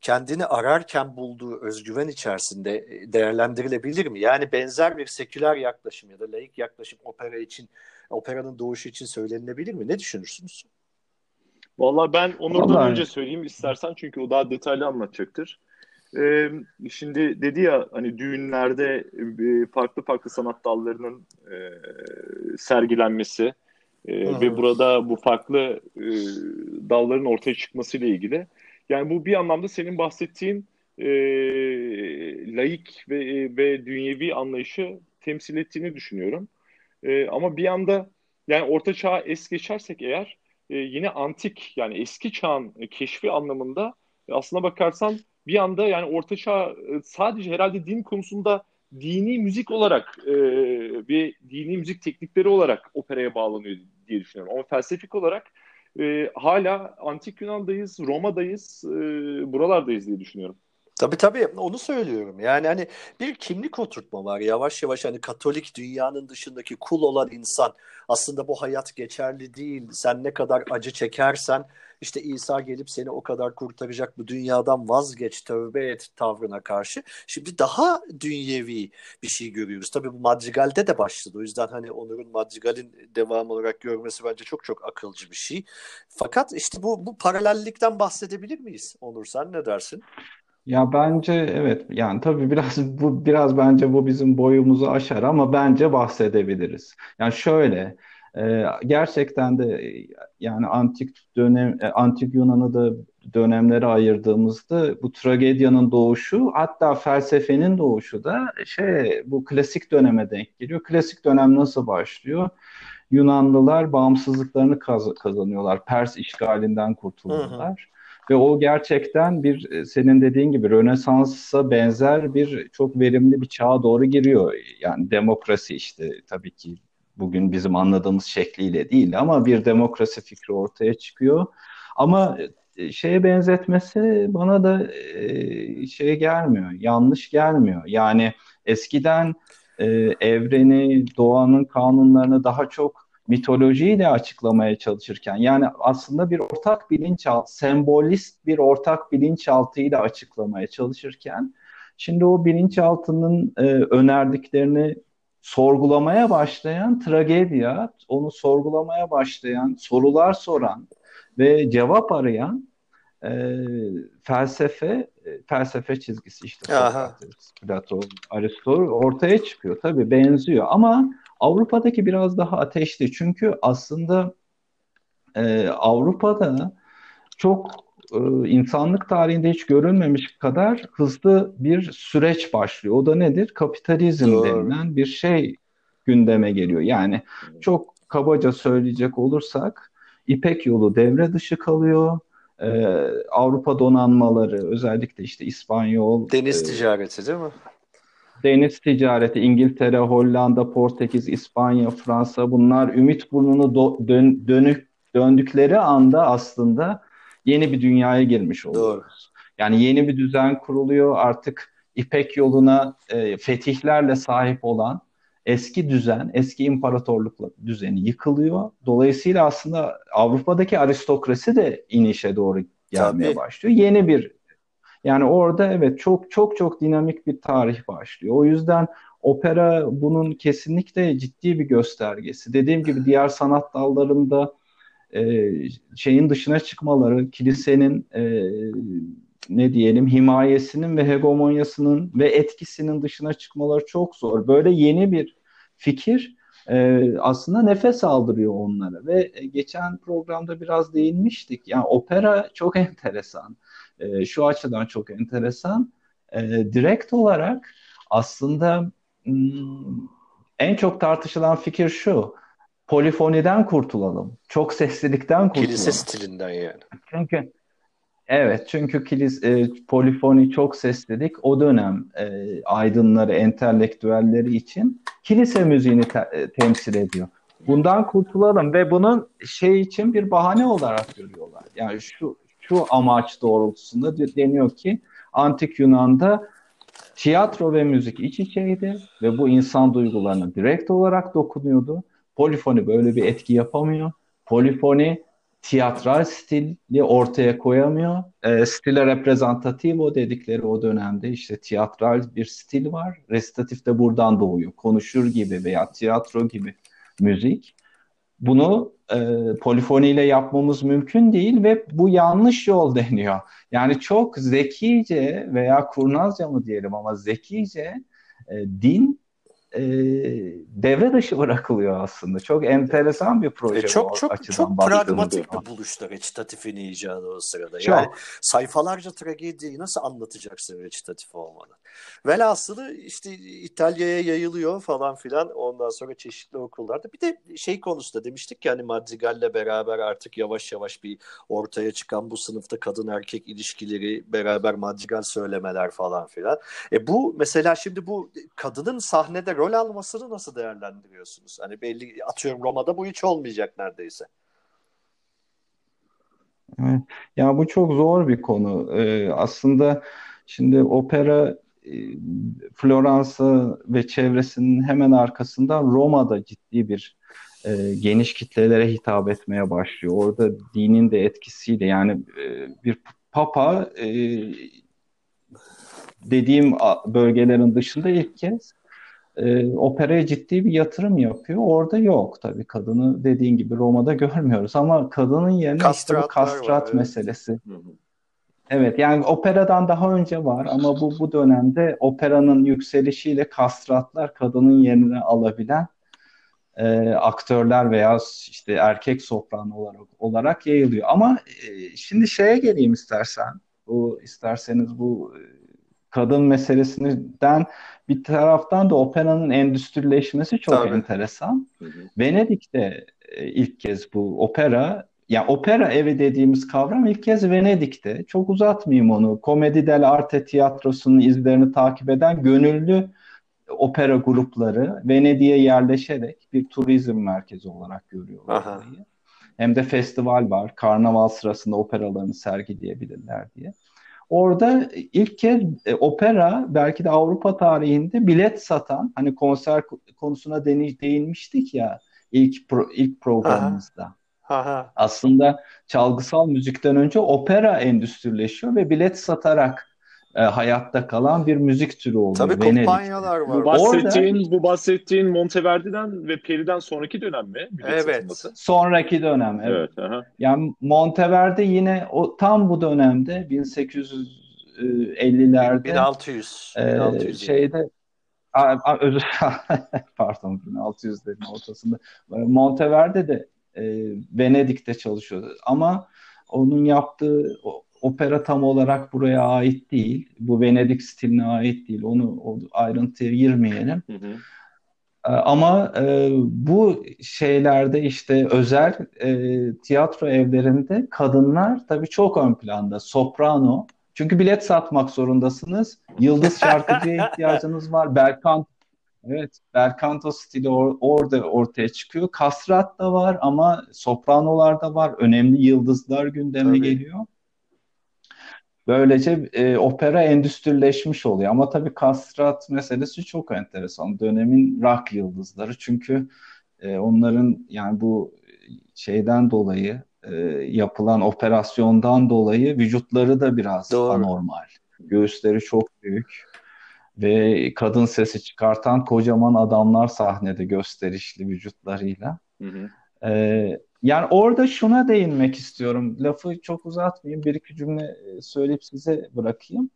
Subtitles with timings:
[0.00, 4.20] kendini ararken bulduğu özgüven içerisinde e, değerlendirilebilir mi?
[4.20, 7.68] Yani benzer bir seküler yaklaşım ya da laik yaklaşım opera için,
[8.10, 9.88] operanın doğuşu için söylenilebilir mi?
[9.88, 10.64] Ne düşünürsünüz?
[11.78, 12.90] Vallahi ben Onur'dan Vallahi...
[12.90, 15.58] önce söyleyeyim istersen çünkü o daha detaylı anlatacaktır.
[16.18, 16.50] Ee,
[16.90, 21.56] şimdi dedi ya hani düğünlerde e, farklı farklı sanat dallarının e,
[22.58, 23.54] sergilenmesi
[24.08, 26.06] e, ve burada bu farklı e,
[26.90, 28.46] dalların ortaya çıkmasıyla ilgili
[28.90, 30.68] yani bu bir anlamda senin bahsettiğin
[30.98, 31.06] e,
[32.56, 33.18] laik ve,
[33.56, 36.48] ve dünyevi anlayışı temsil ettiğini düşünüyorum.
[37.02, 38.10] E, ama bir anda
[38.48, 40.38] yani orta çağı es geçersek eğer
[40.70, 43.94] e, yine antik yani eski çağın keşfi anlamında
[44.28, 48.64] e, aslına bakarsan bir anda yani orta çağ e, sadece herhalde din konusunda
[49.00, 50.32] dini müzik olarak e,
[51.08, 53.76] ve dini müzik teknikleri olarak operaya bağlanıyor
[54.08, 54.54] diye düşünüyorum.
[54.54, 55.52] Ama felsefik olarak
[55.98, 58.88] e, hala antik Yunan'dayız, Roma'dayız, e,
[59.52, 60.56] buralardayız diye düşünüyorum.
[61.00, 62.40] Tabii tabii onu söylüyorum.
[62.40, 62.88] Yani hani
[63.20, 64.40] bir kimlik oturtma var.
[64.40, 67.74] Yavaş yavaş hani Katolik dünyanın dışındaki kul olan insan
[68.08, 69.88] aslında bu hayat geçerli değil.
[69.92, 71.64] Sen ne kadar acı çekersen
[72.00, 77.02] işte İsa gelip seni o kadar kurtaracak bu dünyadan vazgeç, tövbe et tavrına karşı.
[77.26, 78.90] Şimdi daha dünyevi
[79.22, 79.90] bir şey görüyoruz.
[79.90, 81.38] Tabii bu Madrigal'de de başladı.
[81.38, 85.64] O yüzden hani Onur'un Madrigal'in devam olarak görmesi bence çok çok akılcı bir şey.
[86.08, 90.02] Fakat işte bu, bu paralellikten bahsedebilir miyiz Onur sen ne dersin?
[90.66, 95.92] Ya bence evet yani tabii biraz bu biraz bence bu bizim boyumuzu aşar ama bence
[95.92, 96.96] bahsedebiliriz.
[97.18, 97.96] Yani şöyle
[98.38, 99.92] e, gerçekten de
[100.40, 102.90] yani antik dönem e, antik Yunan'ı da
[103.34, 110.82] dönemlere ayırdığımızda bu tragedyanın doğuşu hatta felsefenin doğuşu da şey bu klasik döneme denk geliyor.
[110.84, 112.48] Klasik dönem nasıl başlıyor?
[113.10, 115.84] Yunanlılar bağımsızlıklarını kaz kazanıyorlar.
[115.84, 117.68] Pers işgalinden kurtuluyorlar.
[117.70, 117.99] Hı hı.
[118.30, 123.82] Ve o gerçekten bir e, senin dediğin gibi Rönesans'a benzer bir çok verimli bir çağa
[123.82, 124.54] doğru giriyor.
[124.80, 126.74] Yani demokrasi işte tabii ki
[127.16, 131.46] bugün bizim anladığımız şekliyle değil ama bir demokrasi fikri ortaya çıkıyor.
[131.96, 132.38] Ama
[132.76, 137.82] e, şeye benzetmesi bana da e, şey gelmiyor, yanlış gelmiyor.
[137.86, 138.32] Yani
[138.66, 139.34] eskiden
[140.20, 148.58] evreni, doğanın kanunlarını daha çok mitolojiyle açıklamaya çalışırken yani aslında bir ortak bilinçaltı, sembolist bir
[148.58, 151.54] ortak bilinçaltıyla açıklamaya çalışırken
[151.96, 154.96] şimdi o bilinçaltının e, önerdiklerini
[155.42, 160.88] sorgulamaya başlayan tragedya, onu sorgulamaya başlayan, sorular soran
[161.38, 162.68] ve cevap arayan
[163.24, 163.56] e,
[164.22, 166.72] felsefe e, felsefe çizgisi işte
[167.18, 169.78] Sokrates, Platon, Aristo ortaya çıkıyor.
[169.82, 174.34] Tabii benziyor ama Avrupa'daki biraz daha ateşli çünkü aslında
[175.34, 176.72] e, Avrupa'da
[177.36, 177.70] çok
[178.12, 178.18] e,
[178.48, 182.94] insanlık tarihinde hiç görülmemiş kadar hızlı bir süreç başlıyor.
[182.96, 183.48] O da nedir?
[183.54, 184.44] Kapitalizm Doğru.
[184.44, 185.56] denilen bir şey
[186.04, 186.80] gündeme geliyor.
[186.80, 187.22] Yani
[187.60, 189.92] çok kabaca söyleyecek olursak
[190.26, 192.18] İpek yolu devre dışı kalıyor.
[192.58, 192.68] Ee,
[193.30, 197.50] Avrupa donanmaları özellikle işte İspanyol deniz e, ticareti değil mi?
[198.42, 206.26] Deniz ticareti İngiltere, Hollanda, Portekiz, İspanya, Fransa bunlar ümit burnunu do- dön- dönük döndükleri anda
[206.26, 207.02] aslında
[207.44, 209.02] yeni bir dünyaya girmiş oluyoruz.
[209.02, 209.02] Doğru.
[209.58, 215.00] Yani yeni bir düzen kuruluyor artık İpek yoluna e, fetihlerle sahip olan
[215.46, 218.70] eski düzen, eski imparatorluk düzeni yıkılıyor.
[218.86, 223.36] Dolayısıyla aslında Avrupa'daki aristokrasi de inişe doğru gelmeye Tabii.
[223.36, 223.76] başlıyor.
[223.76, 224.32] Yeni bir
[225.04, 228.36] yani orada evet çok çok çok dinamik bir tarih başlıyor.
[228.36, 228.86] O yüzden
[229.22, 232.52] opera bunun kesinlikle ciddi bir göstergesi.
[232.52, 234.52] Dediğim gibi diğer sanat dallarında
[235.14, 235.50] e,
[235.96, 238.22] şeyin dışına çıkmaları, kilisenin e,
[239.48, 244.46] ne diyelim himayesinin ve hegemonyasının ve etkisinin dışına çıkmaları çok zor.
[244.48, 245.36] Böyle yeni bir
[245.76, 246.36] fikir
[246.68, 251.68] e, aslında nefes aldırıyor onlara ve geçen programda biraz değinmiştik.
[251.68, 253.56] Yani opera çok enteresan.
[254.00, 255.92] E, şu açıdan çok enteresan.
[256.32, 257.74] E, direkt olarak
[258.10, 258.90] aslında
[259.24, 260.08] hmm,
[260.58, 262.34] en çok tartışılan fikir şu.
[262.86, 264.36] Polifoniden kurtulalım.
[264.48, 265.66] Çok seslilikten kurtulalım.
[265.66, 266.80] Kilise stilinden yani.
[267.10, 267.52] Çünkü
[268.30, 271.44] Evet çünkü kilis, e, polifoni çok sesledik.
[271.44, 272.26] O dönem e,
[272.64, 277.28] aydınları, entelektüelleri için kilise müziğini te, e, temsil ediyor.
[277.66, 281.64] Bundan kurtulalım ve bunun şey için bir bahane olarak görüyorlar.
[281.74, 282.36] Yani şu
[282.70, 285.00] şu amaç doğrultusunda deniyor ki
[285.32, 286.48] antik Yunan'da
[287.14, 292.02] tiyatro ve müzik iç içeydi ve bu insan duygularına direkt olarak dokunuyordu.
[292.36, 294.12] Polifoni böyle bir etki yapamıyor.
[294.46, 295.22] Polifoni
[295.62, 298.24] tiyatral stili ortaya koyamıyor.
[298.42, 303.18] E, stile representativo dedikleri o dönemde işte tiyatral bir stil var.
[303.30, 304.72] Resitatif de buradan doğuyor.
[304.72, 306.74] Konuşur gibi veya tiyatro gibi
[307.20, 307.74] müzik.
[308.40, 313.40] Bunu e, polifoniyle yapmamız mümkün değil ve bu yanlış yol deniyor.
[313.72, 317.94] Yani çok zekice veya kurnazca mı diyelim ama zekice
[318.48, 319.19] e, din
[319.74, 319.82] e,
[320.68, 322.40] devre dışı bırakılıyor aslında.
[322.40, 323.78] Çok enteresan bir proje.
[323.78, 327.80] E, çok çok çok pragmatik bir buluştu recitatifin icadı o sırada.
[327.80, 327.88] Çok.
[327.88, 328.08] Yani
[328.40, 331.76] sayfalarca tragediyi nasıl anlatacaksın recitatif olmadan?
[332.26, 337.12] Velhasılı işte İtalya'ya yayılıyor falan filan ondan sonra çeşitli okullarda.
[337.12, 342.30] Bir de şey konusunda demiştik ki hani Madrigal'le beraber artık yavaş yavaş bir ortaya çıkan
[342.30, 346.58] bu sınıfta kadın erkek ilişkileri beraber Madrigal söylemeler falan filan.
[346.92, 351.58] E bu mesela şimdi bu kadının sahnede rol almasını nasıl değerlendiriyorsunuz?
[351.60, 354.24] Hani belli atıyorum Roma'da bu hiç olmayacak neredeyse.
[357.36, 358.98] Ya bu çok zor bir konu.
[358.98, 360.02] Ee, aslında
[360.46, 361.92] şimdi opera e,
[362.74, 367.16] Floransa ve çevresinin hemen arkasından Roma'da ciddi bir
[367.64, 370.14] e, geniş kitlelere hitap etmeye başlıyor.
[370.16, 372.98] Orada dinin de etkisiyle yani e, bir
[373.32, 374.06] papa e,
[376.24, 376.72] dediğim
[377.06, 378.72] bölgelerin dışında ilk kez
[379.36, 381.58] e, operaya ciddi bir yatırım yapıyor.
[381.62, 386.94] Orada yok tabii kadını dediğin gibi Roma'da görmüyoruz ama kadının yerine işte bu kastrat var,
[386.94, 387.60] meselesi.
[387.70, 387.80] Evet.
[388.70, 395.20] Evet yani operadan daha önce var ama bu bu dönemde operanın yükselişiyle kastratlar kadının yerine
[395.20, 395.86] alabilen
[396.76, 398.18] e, aktörler veya
[398.50, 401.08] işte erkek sopran olarak olarak yayılıyor.
[401.10, 401.38] Ama
[401.68, 403.60] e, şimdi şeye geleyim istersen.
[403.86, 405.59] Bu isterseniz bu e,
[406.10, 407.66] kadın meselesinden
[408.08, 410.94] bir taraftan da operanın endüstrileşmesi çok Tabii.
[410.94, 411.68] enteresan.
[411.78, 411.90] Hı hı.
[412.18, 418.24] Venedik'te e, ilk kez bu opera yani opera evi dediğimiz kavram ilk kez Venedik'te.
[418.24, 419.40] Çok uzatmayayım onu.
[419.40, 423.10] Komedi dell'arte tiyatrosunun izlerini takip eden gönüllü
[423.68, 429.04] opera grupları Venedik'e yerleşerek bir turizm merkezi olarak görüyorlar orayı.
[429.56, 430.74] Hem de festival var.
[430.74, 433.72] Karnaval sırasında operalarını sergileyebilirler diye.
[434.30, 439.82] Orada ilk kez e, opera belki de Avrupa tarihinde bilet satan hani konser
[440.16, 441.98] konusuna değinmiştik ya
[442.32, 444.02] ilk pro, ilk programımızda.
[444.02, 444.14] Aha.
[444.50, 444.92] Aha.
[444.96, 449.89] Aslında çalgısal müzikten önce opera endüstrileşiyor ve bilet satarak
[450.34, 452.36] e, hayatta kalan bir müzik türü oluyor.
[452.36, 452.74] Tabii Venedik'te.
[452.74, 453.60] kampanyalar var.
[453.60, 457.68] Bu bahsettiğin, Orada, bu bahsettiğin Monteverdi'den ve Peri'den sonraki dönem mi?
[457.70, 458.14] Bilet evet.
[458.14, 458.52] Satılması?
[458.54, 459.60] Sonraki dönem.
[459.64, 459.90] Evet.
[459.96, 460.24] evet aha.
[460.38, 467.88] Yani Monteverdi yine o tam bu dönemde 1850'lerde 1600, 1600 e, şeyde
[469.00, 469.22] özür
[470.16, 473.82] pardon 1600'lerin ortasında Monteverdi de e,
[474.32, 475.56] Venedik'te çalışıyordu.
[475.66, 476.08] Ama
[476.48, 477.56] onun yaptığı
[478.00, 480.28] opera tam olarak buraya ait değil.
[480.40, 482.02] Bu Venedik stiline ait değil.
[482.02, 484.02] Onu o ayrıntıya girmeyelim.
[484.06, 484.32] Hı hı.
[485.26, 493.00] E, ama e, bu şeylerde işte özel e, tiyatro evlerinde kadınlar tabii çok ön planda.
[493.00, 493.86] Soprano.
[494.14, 495.98] Çünkü bilet satmak zorundasınız.
[496.18, 498.14] Yıldız şarkıcıya ihtiyacınız var.
[498.14, 498.66] Belkant
[499.24, 502.28] Evet, Belcanto stili or- orada ortaya çıkıyor.
[502.32, 505.14] Kastrat da var ama sopranolar da var.
[505.18, 506.82] Önemli yıldızlar gündeme tabii.
[506.82, 507.26] geliyor.
[508.90, 511.50] Böylece e, opera endüstrileşmiş oluyor.
[511.50, 514.18] Ama tabii kastrat meselesi çok enteresan.
[514.18, 515.78] Dönemin rock yıldızları.
[515.78, 516.28] Çünkü
[516.80, 518.34] e, onların yani bu
[518.94, 520.34] şeyden dolayı e,
[520.70, 524.12] yapılan operasyondan dolayı vücutları da biraz Doğru.
[524.12, 524.64] anormal.
[525.00, 526.44] Göğüsleri çok büyük
[527.18, 532.38] ve kadın sesi çıkartan kocaman adamlar sahnede gösterişli vücutlarıyla.
[532.62, 532.90] Hı hı.
[533.26, 536.16] Ee, yani orada şuna değinmek istiyorum.
[536.20, 537.44] Lafı çok uzatmayayım.
[537.44, 539.90] Bir iki cümle e, söyleyip size bırakayım.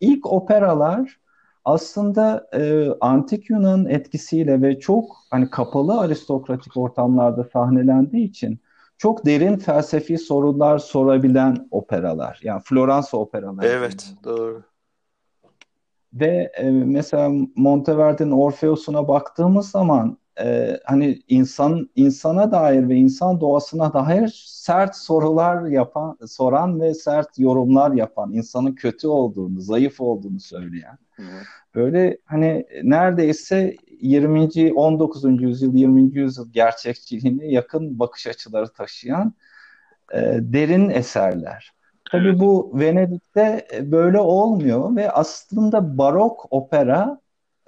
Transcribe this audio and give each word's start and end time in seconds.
İlk 0.00 0.32
operalar 0.32 1.20
aslında 1.64 2.48
e, 2.54 2.88
antik 3.00 3.50
Yunan 3.50 3.86
etkisiyle 3.86 4.62
ve 4.62 4.80
çok 4.80 5.16
hani 5.30 5.50
kapalı 5.50 6.00
aristokratik 6.00 6.76
ortamlarda 6.76 7.44
sahnelendiği 7.52 8.28
için 8.28 8.60
çok 8.98 9.26
derin 9.26 9.56
felsefi 9.56 10.18
sorular 10.18 10.78
sorabilen 10.78 11.68
operalar. 11.70 12.40
Yani 12.42 12.62
Floransa 12.64 13.16
operaları. 13.16 13.66
Evet, 13.66 14.14
doğru. 14.24 14.62
Ve 16.12 16.52
e, 16.54 16.70
mesela 16.70 17.30
Monteverdi'nin 17.56 18.30
Orfeus'una 18.30 19.08
baktığımız 19.08 19.70
zaman 19.70 20.18
e, 20.40 20.80
hani 20.84 21.22
insan 21.28 21.90
insana 21.96 22.52
dair 22.52 22.88
ve 22.88 22.94
insan 22.94 23.40
doğasına 23.40 23.94
dair 23.94 24.44
sert 24.46 24.96
sorular 24.96 25.66
yapan, 25.66 26.18
soran 26.26 26.80
ve 26.80 26.94
sert 26.94 27.38
yorumlar 27.38 27.90
yapan, 27.90 28.32
insanın 28.32 28.72
kötü 28.72 29.08
olduğunu, 29.08 29.60
zayıf 29.60 30.00
olduğunu 30.00 30.40
söyleyen. 30.40 30.98
Hı. 31.16 31.22
Böyle 31.74 32.18
hani 32.24 32.66
neredeyse 32.82 33.76
20. 34.00 34.72
19. 34.74 35.42
yüzyıl, 35.42 35.74
20. 35.74 36.18
yüzyıl 36.18 36.52
gerçekçiliğine 36.52 37.46
yakın 37.46 37.98
bakış 37.98 38.26
açıları 38.26 38.72
taşıyan 38.72 39.34
e, 40.14 40.18
derin 40.40 40.90
eserler. 40.90 41.72
Tabii 42.10 42.38
bu 42.38 42.72
Venedik'te 42.74 43.66
böyle 43.82 44.18
olmuyor 44.18 44.96
ve 44.96 45.10
aslında 45.10 45.98
barok 45.98 46.46
opera 46.50 47.20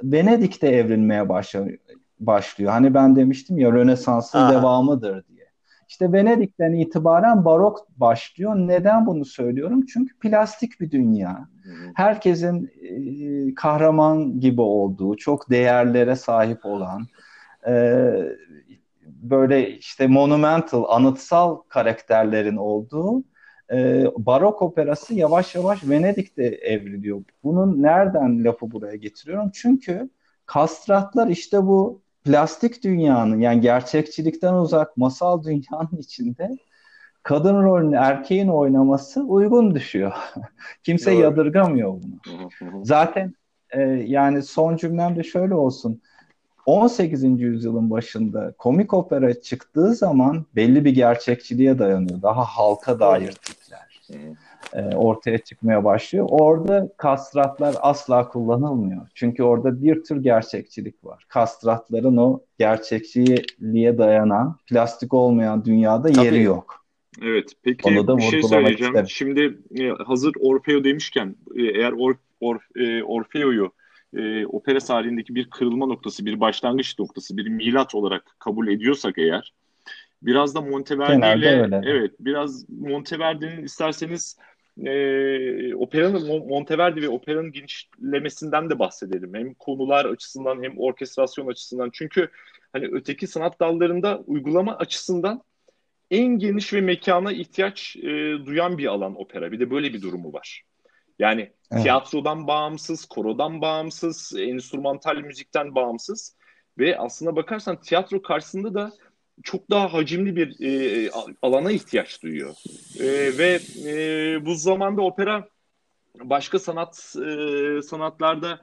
Venedik'te 0.03 0.69
evrilmeye 0.69 1.29
başlıyor. 1.29 1.79
Başlıyor. 2.27 2.73
Hani 2.73 2.95
ben 2.95 3.17
demiştim 3.17 3.59
ya 3.59 3.73
Rönesans'ın 3.73 4.39
Aha. 4.39 4.53
devamıdır 4.53 5.27
diye. 5.27 5.43
İşte 5.89 6.13
Venedik'ten 6.13 6.73
itibaren 6.73 7.45
barok 7.45 7.87
başlıyor. 7.97 8.55
Neden 8.57 9.07
bunu 9.07 9.25
söylüyorum? 9.25 9.87
Çünkü 9.87 10.19
plastik 10.19 10.81
bir 10.81 10.91
dünya. 10.91 11.49
Herkesin 11.95 12.71
e, 12.83 13.55
kahraman 13.55 14.41
gibi 14.41 14.61
olduğu, 14.61 15.17
çok 15.17 15.51
değerlere 15.51 16.17
sahip 16.17 16.67
olan, 16.67 17.07
e, 17.69 18.05
böyle 19.07 19.71
işte 19.79 20.07
monumental, 20.07 20.85
anıtsal 20.89 21.57
karakterlerin 21.69 22.57
olduğu 22.57 23.25
e, 23.73 24.05
barok 24.17 24.63
operası 24.63 25.15
yavaş 25.15 25.55
yavaş 25.55 25.89
Venedik'te 25.89 26.45
evriliyor. 26.45 27.23
Bunun 27.45 27.83
nereden 27.83 28.45
lafı 28.45 28.71
buraya 28.71 28.97
getiriyorum? 28.97 29.51
Çünkü 29.55 30.11
kastratlar 30.47 31.29
işte 31.29 31.63
bu 31.63 32.02
plastik 32.25 32.85
dünyanın 32.85 33.41
yani 33.41 33.61
gerçekçilikten 33.61 34.55
uzak 34.55 34.97
masal 34.97 35.45
dünyanın 35.45 35.97
içinde 35.99 36.57
kadın 37.23 37.63
rolünü 37.63 37.97
erkeğin 37.97 38.49
oynaması 38.49 39.23
uygun 39.23 39.75
düşüyor. 39.75 40.13
Kimse 40.83 41.13
Doğru. 41.13 41.21
yadırgamıyor 41.21 41.91
bunu. 41.93 42.85
Zaten 42.85 43.35
e, 43.71 43.81
yani 44.07 44.43
son 44.43 44.77
cümlem 44.77 45.17
de 45.17 45.23
şöyle 45.23 45.55
olsun. 45.55 46.03
18. 46.67 47.41
yüzyılın 47.41 47.91
başında 47.91 48.53
komik 48.59 48.95
opera 48.95 49.41
çıktığı 49.41 49.95
zaman 49.95 50.47
belli 50.57 50.85
bir 50.85 50.95
gerçekçiliğe 50.95 51.79
dayanıyor. 51.79 52.23
Daha 52.23 52.45
halka 52.45 53.01
dair 53.01 53.33
tipler 53.33 54.01
ortaya 54.95 55.39
çıkmaya 55.39 55.85
başlıyor. 55.85 56.27
Orada 56.31 56.89
kastratlar 56.97 57.75
asla 57.81 58.29
kullanılmıyor. 58.29 59.07
Çünkü 59.15 59.43
orada 59.43 59.83
bir 59.83 60.05
tür 60.05 60.23
gerçekçilik 60.23 61.05
var. 61.05 61.25
Kastratların 61.29 62.17
o 62.17 62.41
gerçekçiliğe 62.59 63.99
dayanan, 63.99 64.57
plastik 64.67 65.15
olmayan 65.15 65.65
dünyada 65.65 66.13
Tabii. 66.13 66.27
yeri 66.27 66.43
yok. 66.43 66.85
Evet. 67.23 67.53
Peki 67.63 67.89
Onu 67.89 68.07
da 68.07 68.17
bir 68.17 68.23
şey 68.23 68.43
söyleyeceğim. 68.43 68.93
Isterim. 68.93 69.09
Şimdi 69.09 69.59
e, 69.85 69.89
hazır 69.89 70.33
Orfeo 70.41 70.85
demişken 70.85 71.37
e, 71.55 71.63
eğer 71.63 71.93
Or, 71.93 72.15
Or, 72.41 72.57
e, 72.77 73.03
Orfeo'yu 73.03 73.73
e, 74.17 74.47
opera 74.47 74.79
tarihindeki 74.79 75.35
bir 75.35 75.51
kırılma 75.51 75.87
noktası, 75.87 76.27
bir 76.27 76.41
başlangıç 76.41 76.99
noktası, 76.99 77.37
bir 77.37 77.49
milat 77.49 77.95
olarak 77.95 78.37
kabul 78.39 78.69
ediyorsak 78.69 79.19
eğer 79.19 79.53
biraz 80.23 80.55
da 80.55 80.61
Monteverdi 80.61 81.39
ile 81.39 81.81
evet 81.85 82.11
biraz 82.21 82.69
Monteverdi'nin 82.69 83.65
isterseniz 83.65 84.37
e, 84.79 85.75
operanın 85.75 86.49
Monteverdi 86.49 87.03
ve 87.03 87.09
operanın 87.09 87.53
genişlemesinden 87.53 88.71
de 88.71 88.79
bahsedelim. 88.79 89.35
Hem 89.35 89.55
konular 89.55 90.05
açısından 90.05 90.63
hem 90.63 90.79
orkestrasyon 90.79 91.47
açısından. 91.47 91.91
Çünkü 91.93 92.29
hani 92.73 92.89
öteki 92.93 93.27
sanat 93.27 93.61
dallarında 93.61 94.23
uygulama 94.27 94.77
açısından 94.77 95.43
en 96.11 96.39
geniş 96.39 96.73
ve 96.73 96.81
mekana 96.81 97.33
ihtiyaç 97.33 97.97
e, 97.97 98.03
duyan 98.47 98.79
bir 98.79 98.87
alan 98.87 99.21
opera. 99.21 99.53
Bir 99.53 99.61
de 99.61 99.71
böyle 99.71 99.93
bir 99.93 100.03
durumu 100.03 100.33
var. 100.33 100.63
Yani 101.19 101.53
evet. 101.73 101.83
tiyatrodan 101.83 102.47
bağımsız, 102.47 103.05
korodan 103.05 103.61
bağımsız, 103.61 104.33
enstrümantal 104.39 105.17
müzikten 105.17 105.75
bağımsız 105.75 106.37
ve 106.79 106.99
aslına 106.99 107.37
bakarsan 107.37 107.81
tiyatro 107.81 108.23
karşısında 108.23 108.75
da 108.75 108.93
çok 109.43 109.71
daha 109.71 109.93
hacimli 109.93 110.37
bir 110.37 110.61
e, 110.61 111.11
alana 111.43 111.73
ihtiyaç 111.73 112.23
duyuyor. 112.23 112.55
E, 113.01 113.39
ve 113.39 113.61
e, 113.87 114.47
bu 114.47 114.55
zamanda 114.55 115.03
opera 115.03 115.49
başka 116.21 116.59
sanat 116.59 117.17
e, 117.27 117.83
sanatlarda 117.83 118.61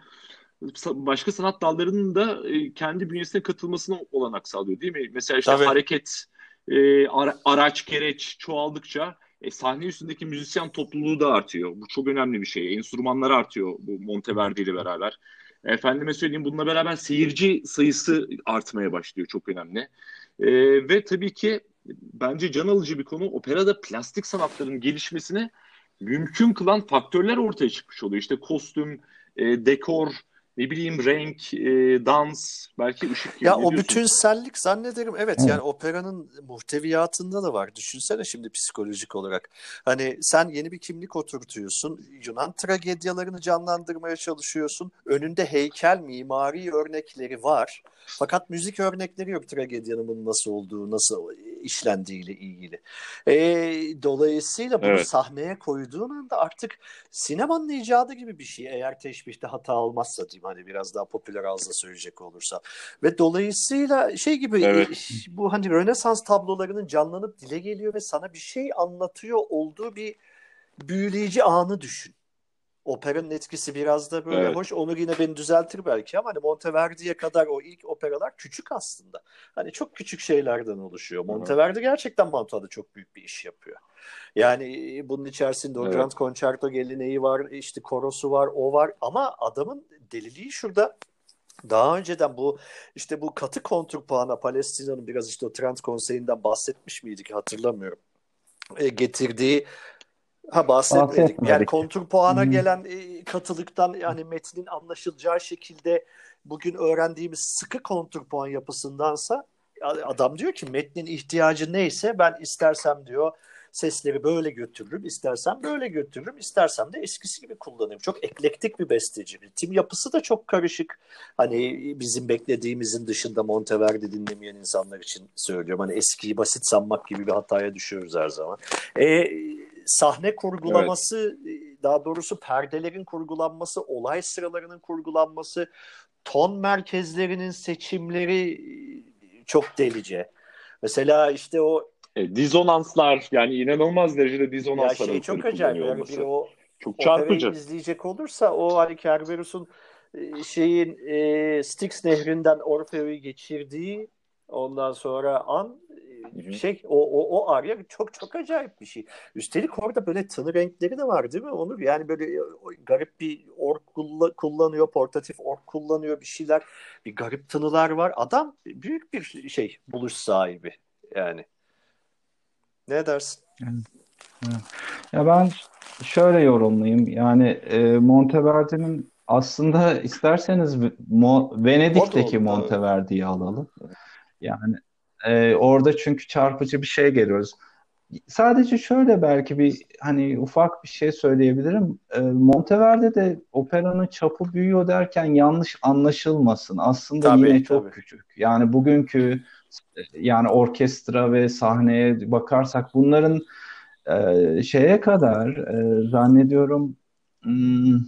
başka 0.86 1.32
sanat 1.32 1.62
dallarının 1.62 2.15
da 2.15 2.50
e, 2.50 2.74
kendi 2.74 3.10
bünyesine 3.10 3.44
katılmasına 3.44 4.00
olanak 4.12 4.48
sağlıyor 4.48 4.80
değil 4.80 4.94
mi? 4.94 5.10
Mesela 5.13 5.39
işte 5.39 5.52
Tabii. 5.52 5.65
hareket, 5.65 6.26
e, 6.68 7.08
ara, 7.08 7.38
araç, 7.46 7.86
gereç 7.86 8.36
çoğaldıkça 8.39 9.15
e, 9.42 9.52
sahne 9.52 9.86
üstündeki 9.86 10.26
müzisyen 10.26 10.70
topluluğu 10.70 11.20
da 11.20 11.28
artıyor. 11.28 11.72
Bu 11.76 11.88
çok 11.88 12.08
önemli 12.08 12.42
bir 12.42 12.46
şey. 12.46 12.76
Enstrümanlar 12.76 13.32
artıyor 13.32 13.76
bu 13.80 14.00
Monteverdi 14.00 14.62
ile 14.62 14.74
beraber. 14.74 15.20
Efendime 15.63 16.13
söyleyeyim 16.13 16.46
bununla 16.46 16.65
beraber 16.65 16.96
seyirci 16.96 17.62
sayısı 17.65 18.30
artmaya 18.46 18.92
başlıyor. 18.92 19.28
Çok 19.28 19.50
önemli. 19.50 19.88
E, 20.39 20.49
ve 20.89 21.04
tabii 21.04 21.34
ki 21.34 21.62
bence 22.13 22.52
can 22.52 22.67
alıcı 22.67 22.99
bir 22.99 23.04
konu 23.04 23.25
operada 23.25 23.82
plastik 23.82 24.25
sanatların 24.25 24.80
gelişmesine 24.80 25.49
mümkün 25.99 26.54
kılan 26.54 26.88
faktörler 26.88 27.38
ortaya 27.38 27.69
çıkmış 27.69 28.04
oluyor. 28.04 28.21
İşte 28.21 28.39
kostüm, 28.39 29.02
e, 29.38 29.65
dekor, 29.65 30.13
ne 30.60 30.69
bileyim 30.69 31.06
renk, 31.06 31.54
e, 31.54 32.06
dans, 32.06 32.67
belki 32.80 33.12
ışık. 33.12 33.41
Ya 33.41 33.58
o 33.58 33.72
bütünsellik 33.72 34.58
zannederim 34.58 35.13
evet 35.17 35.39
Hı. 35.41 35.48
yani 35.50 35.62
operanın 35.62 36.32
muhteviyatında 36.48 37.43
da 37.43 37.54
var. 37.54 37.76
Düşünsene 37.76 38.24
şimdi 38.24 38.50
psikolojik 38.50 39.15
olarak. 39.15 39.50
Hani 39.86 40.17
sen 40.22 40.50
yeni 40.50 40.72
bir 40.72 40.78
kimlik 40.80 41.15
oturtuyorsun. 41.15 42.06
Yunan 42.28 42.52
tragedyalarını 42.52 43.41
canlandırmaya 43.41 44.15
çalışıyorsun. 44.15 44.91
Önünde 45.06 45.45
heykel, 45.45 46.00
mimari 46.00 46.72
örnekleri 46.72 47.43
var. 47.43 47.84
Fakat 48.06 48.50
müzik 48.50 48.80
örnekleri 48.80 49.32
yok 49.32 49.48
tragedyanın 49.48 50.08
bunun 50.08 50.26
nasıl 50.26 50.52
olduğu, 50.52 50.91
nasıl 50.91 51.30
işlendiğiyle 51.62 52.32
ilgili. 52.32 52.82
E, 53.28 53.34
dolayısıyla 54.04 54.82
bunu 54.82 54.89
evet. 54.89 55.08
sahneye 55.08 55.60
koyduğun 55.60 56.10
anda 56.10 56.38
artık 56.38 56.80
sinemanın 57.12 57.69
icadı 57.69 58.13
gibi 58.13 58.39
bir 58.39 58.43
şey. 58.43 58.67
Eğer 58.67 59.00
teşbihte 59.00 59.48
hata 59.48 59.74
olmazsa 59.74 60.30
diyeyim 60.30 60.45
hani 60.49 60.67
biraz 60.67 60.95
daha 60.95 61.05
popüler 61.05 61.43
ağızla 61.43 61.73
söyleyecek 61.73 62.21
olursa. 62.21 62.59
Ve 63.03 63.17
dolayısıyla 63.17 64.17
şey 64.17 64.35
gibi 64.38 64.63
evet. 64.63 65.09
bu 65.27 65.53
hani 65.53 65.69
Rönesans 65.69 66.23
tablolarının 66.23 66.88
canlanıp 66.88 67.39
dile 67.39 67.59
geliyor 67.59 67.93
ve 67.93 67.99
sana 67.99 68.33
bir 68.33 68.39
şey 68.39 68.69
anlatıyor 68.77 69.39
olduğu 69.49 69.95
bir 69.95 70.15
büyüleyici 70.81 71.43
anı 71.43 71.81
düşün 71.81 72.15
operanın 72.86 73.32
etkisi 73.32 73.76
biraz 73.76 74.12
da 74.12 74.26
böyle 74.26 74.39
evet. 74.39 74.56
hoş. 74.56 74.74
Onur 74.74 74.98
yine 74.98 75.20
beni 75.20 75.36
düzeltir 75.36 75.86
belki 75.86 76.20
ama 76.20 76.30
hani 76.30 76.39
Monteverdi'ye 76.39 77.18
kadar 77.18 77.48
o 77.48 77.62
ilk 77.62 77.89
operalar 77.89 78.38
küçük 78.38 78.72
aslında. 78.72 79.22
Hani 79.56 79.72
çok 79.72 79.96
küçük 79.96 80.20
şeylerden 80.20 80.78
oluşuyor. 80.78 81.26
Monteverdi 81.26 81.82
gerçekten 81.82 82.30
Mantua'da 82.30 82.68
çok 82.68 82.96
büyük 82.96 83.15
bir 83.15 83.24
iş 83.24 83.46
yapıyor. 83.46 83.78
Yani 84.36 84.98
e, 84.98 85.10
bunun 85.10 85.26
içerisinde 85.26 85.80
o 85.80 85.84
evet. 85.86 85.94
Grand 85.94 86.12
Concerto 86.12 86.70
geleneği 86.70 87.22
var, 87.22 87.50
işte 87.52 87.82
korosu 87.82 88.32
var, 88.32 88.50
o 88.56 88.74
var 88.74 88.92
ama 89.02 89.36
adamın 89.39 89.88
deliliği 90.12 90.52
şurada 90.52 90.98
daha 91.70 91.98
önceden 91.98 92.38
bu 92.38 92.60
işte 92.96 93.22
bu 93.22 93.36
katı 93.36 93.63
kontrpuana 93.63 94.36
Palestina'nın 94.36 95.08
biraz 95.08 95.30
işte 95.30 95.46
o 95.46 95.54
Trent 95.54 95.82
Konseyi'nden 95.82 96.44
bahsetmiş 96.44 97.04
miydik 97.04 97.34
hatırlamıyorum. 97.34 98.00
E, 98.78 98.89
getirdiği 98.89 99.65
Ha 100.51 100.67
bahsetmedik. 100.67 101.17
bahsetmedik. 101.17 101.49
Yani 101.49 101.65
kontur 101.65 102.05
puana 102.05 102.43
hmm. 102.43 102.51
gelen 102.51 102.85
e, 102.89 103.23
katılıktan 103.23 103.93
yani 103.93 104.23
metnin 104.23 104.65
anlaşılacağı 104.65 105.41
şekilde 105.41 106.05
bugün 106.45 106.73
öğrendiğimiz 106.73 107.39
sıkı 107.39 107.83
kontur 107.83 108.25
puan 108.25 108.47
yapısındansa 108.47 109.43
adam 110.05 110.38
diyor 110.38 110.53
ki 110.53 110.65
metnin 110.65 111.05
ihtiyacı 111.05 111.73
neyse 111.73 112.19
ben 112.19 112.35
istersem 112.41 113.05
diyor 113.05 113.31
sesleri 113.71 114.23
böyle 114.23 114.49
götürürüm, 114.49 115.05
istersem 115.05 115.59
böyle 115.63 115.88
götürürüm, 115.88 116.38
istersem 116.38 116.93
de 116.93 116.99
eskisi 116.99 117.41
gibi 117.41 117.55
kullanırım. 117.55 117.99
Çok 117.99 118.23
eklektik 118.23 118.79
bir 118.79 118.89
besteci. 118.89 119.39
Tim 119.55 119.71
yapısı 119.71 120.13
da 120.13 120.21
çok 120.21 120.47
karışık. 120.47 120.99
Hani 121.38 121.79
bizim 121.99 122.29
beklediğimizin 122.29 123.07
dışında 123.07 123.43
Monteverdi 123.43 124.12
dinlemeyen 124.12 124.55
insanlar 124.55 124.99
için 124.99 125.29
söylüyorum. 125.35 125.79
Hani 125.79 125.93
eskiyi 125.93 126.38
basit 126.38 126.65
sanmak 126.65 127.07
gibi 127.07 127.27
bir 127.27 127.31
hataya 127.31 127.75
düşüyoruz 127.75 128.15
her 128.15 128.29
zaman. 128.29 128.57
E, 128.99 129.05
sahne 129.89 130.36
kurgulaması, 130.36 131.38
evet. 131.45 131.84
daha 131.84 132.06
doğrusu 132.06 132.39
perdelerin 132.39 133.04
kurgulanması, 133.04 133.82
olay 133.82 134.21
sıralarının 134.21 134.80
kurgulanması, 134.80 135.71
ton 136.25 136.60
merkezlerinin 136.60 137.52
seçimleri 137.52 138.62
çok 139.45 139.78
delice. 139.78 140.32
Mesela 140.82 141.32
işte 141.32 141.62
o 141.62 141.91
e, 142.15 142.36
dizonanslar 142.36 143.28
yani 143.32 143.56
inanılmaz 143.56 144.17
derecede 144.17 144.52
dizonanslar. 144.52 145.08
Ya 145.08 145.13
şey 145.13 145.21
çok 145.21 145.45
acayip. 145.45 145.86
Yani 145.86 146.04
bir 146.08 146.17
o 146.17 146.49
çok 146.80 146.99
çarpıcı. 146.99 147.49
izleyecek 147.49 148.06
olursa 148.06 148.54
o 148.54 148.75
hani 148.75 148.95
Kerberus'un 148.95 149.67
e, 150.13 150.43
şeyin 150.43 150.97
e, 151.08 151.63
Styx 151.63 152.06
nehrinden 152.06 152.60
Orfeo'yu 152.60 153.17
geçirdiği 153.17 154.10
ondan 154.47 154.91
sonra 154.91 155.39
an 155.39 155.82
Hı-hı. 156.36 156.54
şey 156.54 156.82
o, 156.88 157.20
o, 157.20 157.38
o 157.38 157.50
arya 157.52 157.78
çok 157.89 158.13
çok 158.13 158.36
acayip 158.36 158.82
bir 158.82 158.86
şey. 158.86 159.06
Üstelik 159.36 159.84
orada 159.84 160.06
böyle 160.06 160.28
tını 160.28 160.54
renkleri 160.54 160.98
de 160.98 161.04
var 161.04 161.32
değil 161.32 161.44
mi? 161.44 161.52
Onu 161.52 161.84
yani 161.84 162.08
böyle 162.08 162.26
e, 162.26 162.39
garip 162.86 163.20
bir 163.20 163.46
ork 163.58 163.82
kullanıyor, 164.38 164.92
portatif 164.92 165.39
ork 165.39 165.68
kullanıyor 165.68 166.22
bir 166.22 166.26
şeyler. 166.26 166.62
Bir 167.06 167.15
garip 167.15 167.50
tınılar 167.50 167.89
var. 167.89 168.13
Adam 168.15 168.56
büyük 168.65 169.13
bir 169.13 169.50
şey 169.50 169.78
buluş 169.88 170.13
sahibi 170.13 170.72
yani. 171.15 171.46
Ne 172.88 173.06
dersin? 173.06 173.44
Ya 175.13 175.26
ben 175.26 175.50
şöyle 176.04 176.39
yorumlayayım. 176.39 177.08
Yani 177.08 177.48
e, 177.50 177.98
Monteverdi'nin 177.98 179.12
aslında 179.28 180.02
isterseniz 180.02 180.78
Mo 181.10 181.52
Venedik'teki 181.65 182.39
Monteverdi'yi 182.39 183.26
alalım. 183.26 183.68
Yani 184.42 184.76
e, 185.25 185.55
orada 185.55 185.97
çünkü 185.97 186.27
çarpıcı 186.27 186.82
bir 186.82 186.88
şey 186.88 187.12
geliyoruz. 187.12 187.51
Sadece 188.27 188.77
şöyle 188.77 189.21
belki 189.21 189.60
bir 189.60 189.82
hani 189.99 190.39
ufak 190.39 190.84
bir 190.84 190.89
şey 190.89 191.12
söyleyebilirim. 191.12 191.99
E, 192.12 192.19
Monteverde'de 192.19 193.39
operanın 193.51 194.08
çapı 194.08 194.53
büyüyor 194.53 194.88
derken 194.88 195.25
yanlış 195.25 195.75
anlaşılmasın. 195.82 196.77
Aslında 196.82 197.29
tabii, 197.29 197.47
yine 197.47 197.63
çok 197.63 197.84
tabii. 197.84 197.93
küçük. 197.93 198.25
Yani 198.38 198.73
bugünkü 198.73 199.41
yani 200.13 200.47
orkestra 200.47 201.32
ve 201.32 201.49
sahneye 201.49 202.32
bakarsak 202.32 202.93
bunların 202.93 203.39
e, 204.05 204.63
şeye 204.63 205.01
kadar 205.01 205.47
e, 205.49 206.10
zannediyorum 206.10 206.95
hmm, 207.43 207.99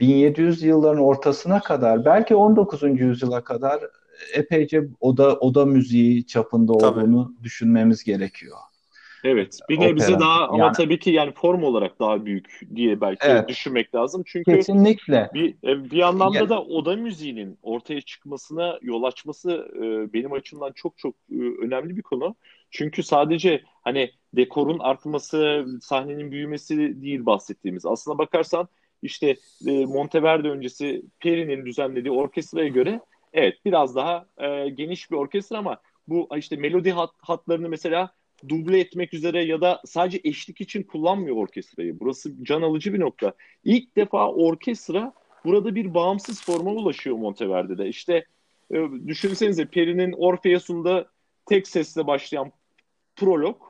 1700 0.00 0.62
yılların 0.62 1.02
ortasına 1.02 1.60
kadar 1.60 2.04
belki 2.04 2.34
19. 2.34 2.82
yüzyıla 2.82 3.44
kadar 3.44 3.80
epeyce 4.34 4.82
oda 5.00 5.36
oda 5.38 5.66
müziği 5.66 6.26
çapında 6.26 6.78
Tabii. 6.78 7.00
olduğunu 7.00 7.34
düşünmemiz 7.42 8.04
gerekiyor. 8.04 8.56
Evet. 9.24 9.58
Bir 9.68 9.80
nebze 9.80 10.04
Opera. 10.04 10.20
daha 10.20 10.48
ama 10.48 10.64
yani, 10.64 10.72
tabii 10.76 10.98
ki 10.98 11.10
yani 11.10 11.32
form 11.32 11.62
olarak 11.62 12.00
daha 12.00 12.26
büyük 12.26 12.60
diye 12.74 13.00
belki 13.00 13.26
evet, 13.26 13.48
düşünmek 13.48 13.94
lazım. 13.94 14.22
Çünkü 14.26 14.56
kesinlikle. 14.56 15.30
Bir 15.34 15.54
e, 15.64 15.90
bir 15.90 16.00
anlamda 16.00 16.38
yani, 16.38 16.48
da 16.48 16.62
oda 16.62 16.96
müziğinin 16.96 17.58
ortaya 17.62 18.00
çıkmasına 18.00 18.78
yol 18.82 19.02
açması 19.02 19.68
e, 19.76 20.12
benim 20.12 20.32
açımdan 20.32 20.72
çok 20.72 20.98
çok 20.98 21.14
e, 21.14 21.38
önemli 21.62 21.96
bir 21.96 22.02
konu. 22.02 22.34
Çünkü 22.70 23.02
sadece 23.02 23.62
hani 23.82 24.10
dekorun 24.32 24.78
artması, 24.78 25.66
sahnenin 25.82 26.30
büyümesi 26.30 27.02
değil 27.02 27.26
bahsettiğimiz. 27.26 27.86
Aslına 27.86 28.18
bakarsan 28.18 28.68
işte 29.02 29.36
Monteverdi 29.66 30.48
öncesi 30.48 31.02
Peri'nin 31.20 31.66
düzenlediği 31.66 32.12
orkestraya 32.12 32.68
göre 32.68 33.00
evet 33.34 33.64
biraz 33.64 33.96
daha 33.96 34.26
geniş 34.74 35.10
bir 35.10 35.16
orkestra 35.16 35.58
ama 35.58 35.80
bu 36.08 36.28
işte 36.36 36.56
melodi 36.56 36.92
hat, 36.92 37.10
hatlarını 37.18 37.68
mesela 37.68 38.14
duble 38.48 38.80
etmek 38.80 39.14
üzere 39.14 39.44
ya 39.44 39.60
da 39.60 39.80
sadece 39.84 40.20
eşlik 40.24 40.60
için 40.60 40.82
kullanmıyor 40.82 41.36
orkestrayı. 41.36 42.00
Burası 42.00 42.32
can 42.42 42.62
alıcı 42.62 42.94
bir 42.94 43.00
nokta. 43.00 43.32
İlk 43.64 43.96
defa 43.96 44.32
orkestra 44.32 45.12
burada 45.44 45.74
bir 45.74 45.94
bağımsız 45.94 46.44
forma 46.44 46.70
ulaşıyor 46.70 47.16
Monteverdi'de. 47.16 47.88
İşte 47.88 48.24
e, 48.70 48.76
düşünsenize 49.06 49.64
Peri'nin 49.64 50.12
Orpheus'unda 50.12 51.08
tek 51.46 51.68
sesle 51.68 52.06
başlayan 52.06 52.52
prolog 53.16 53.62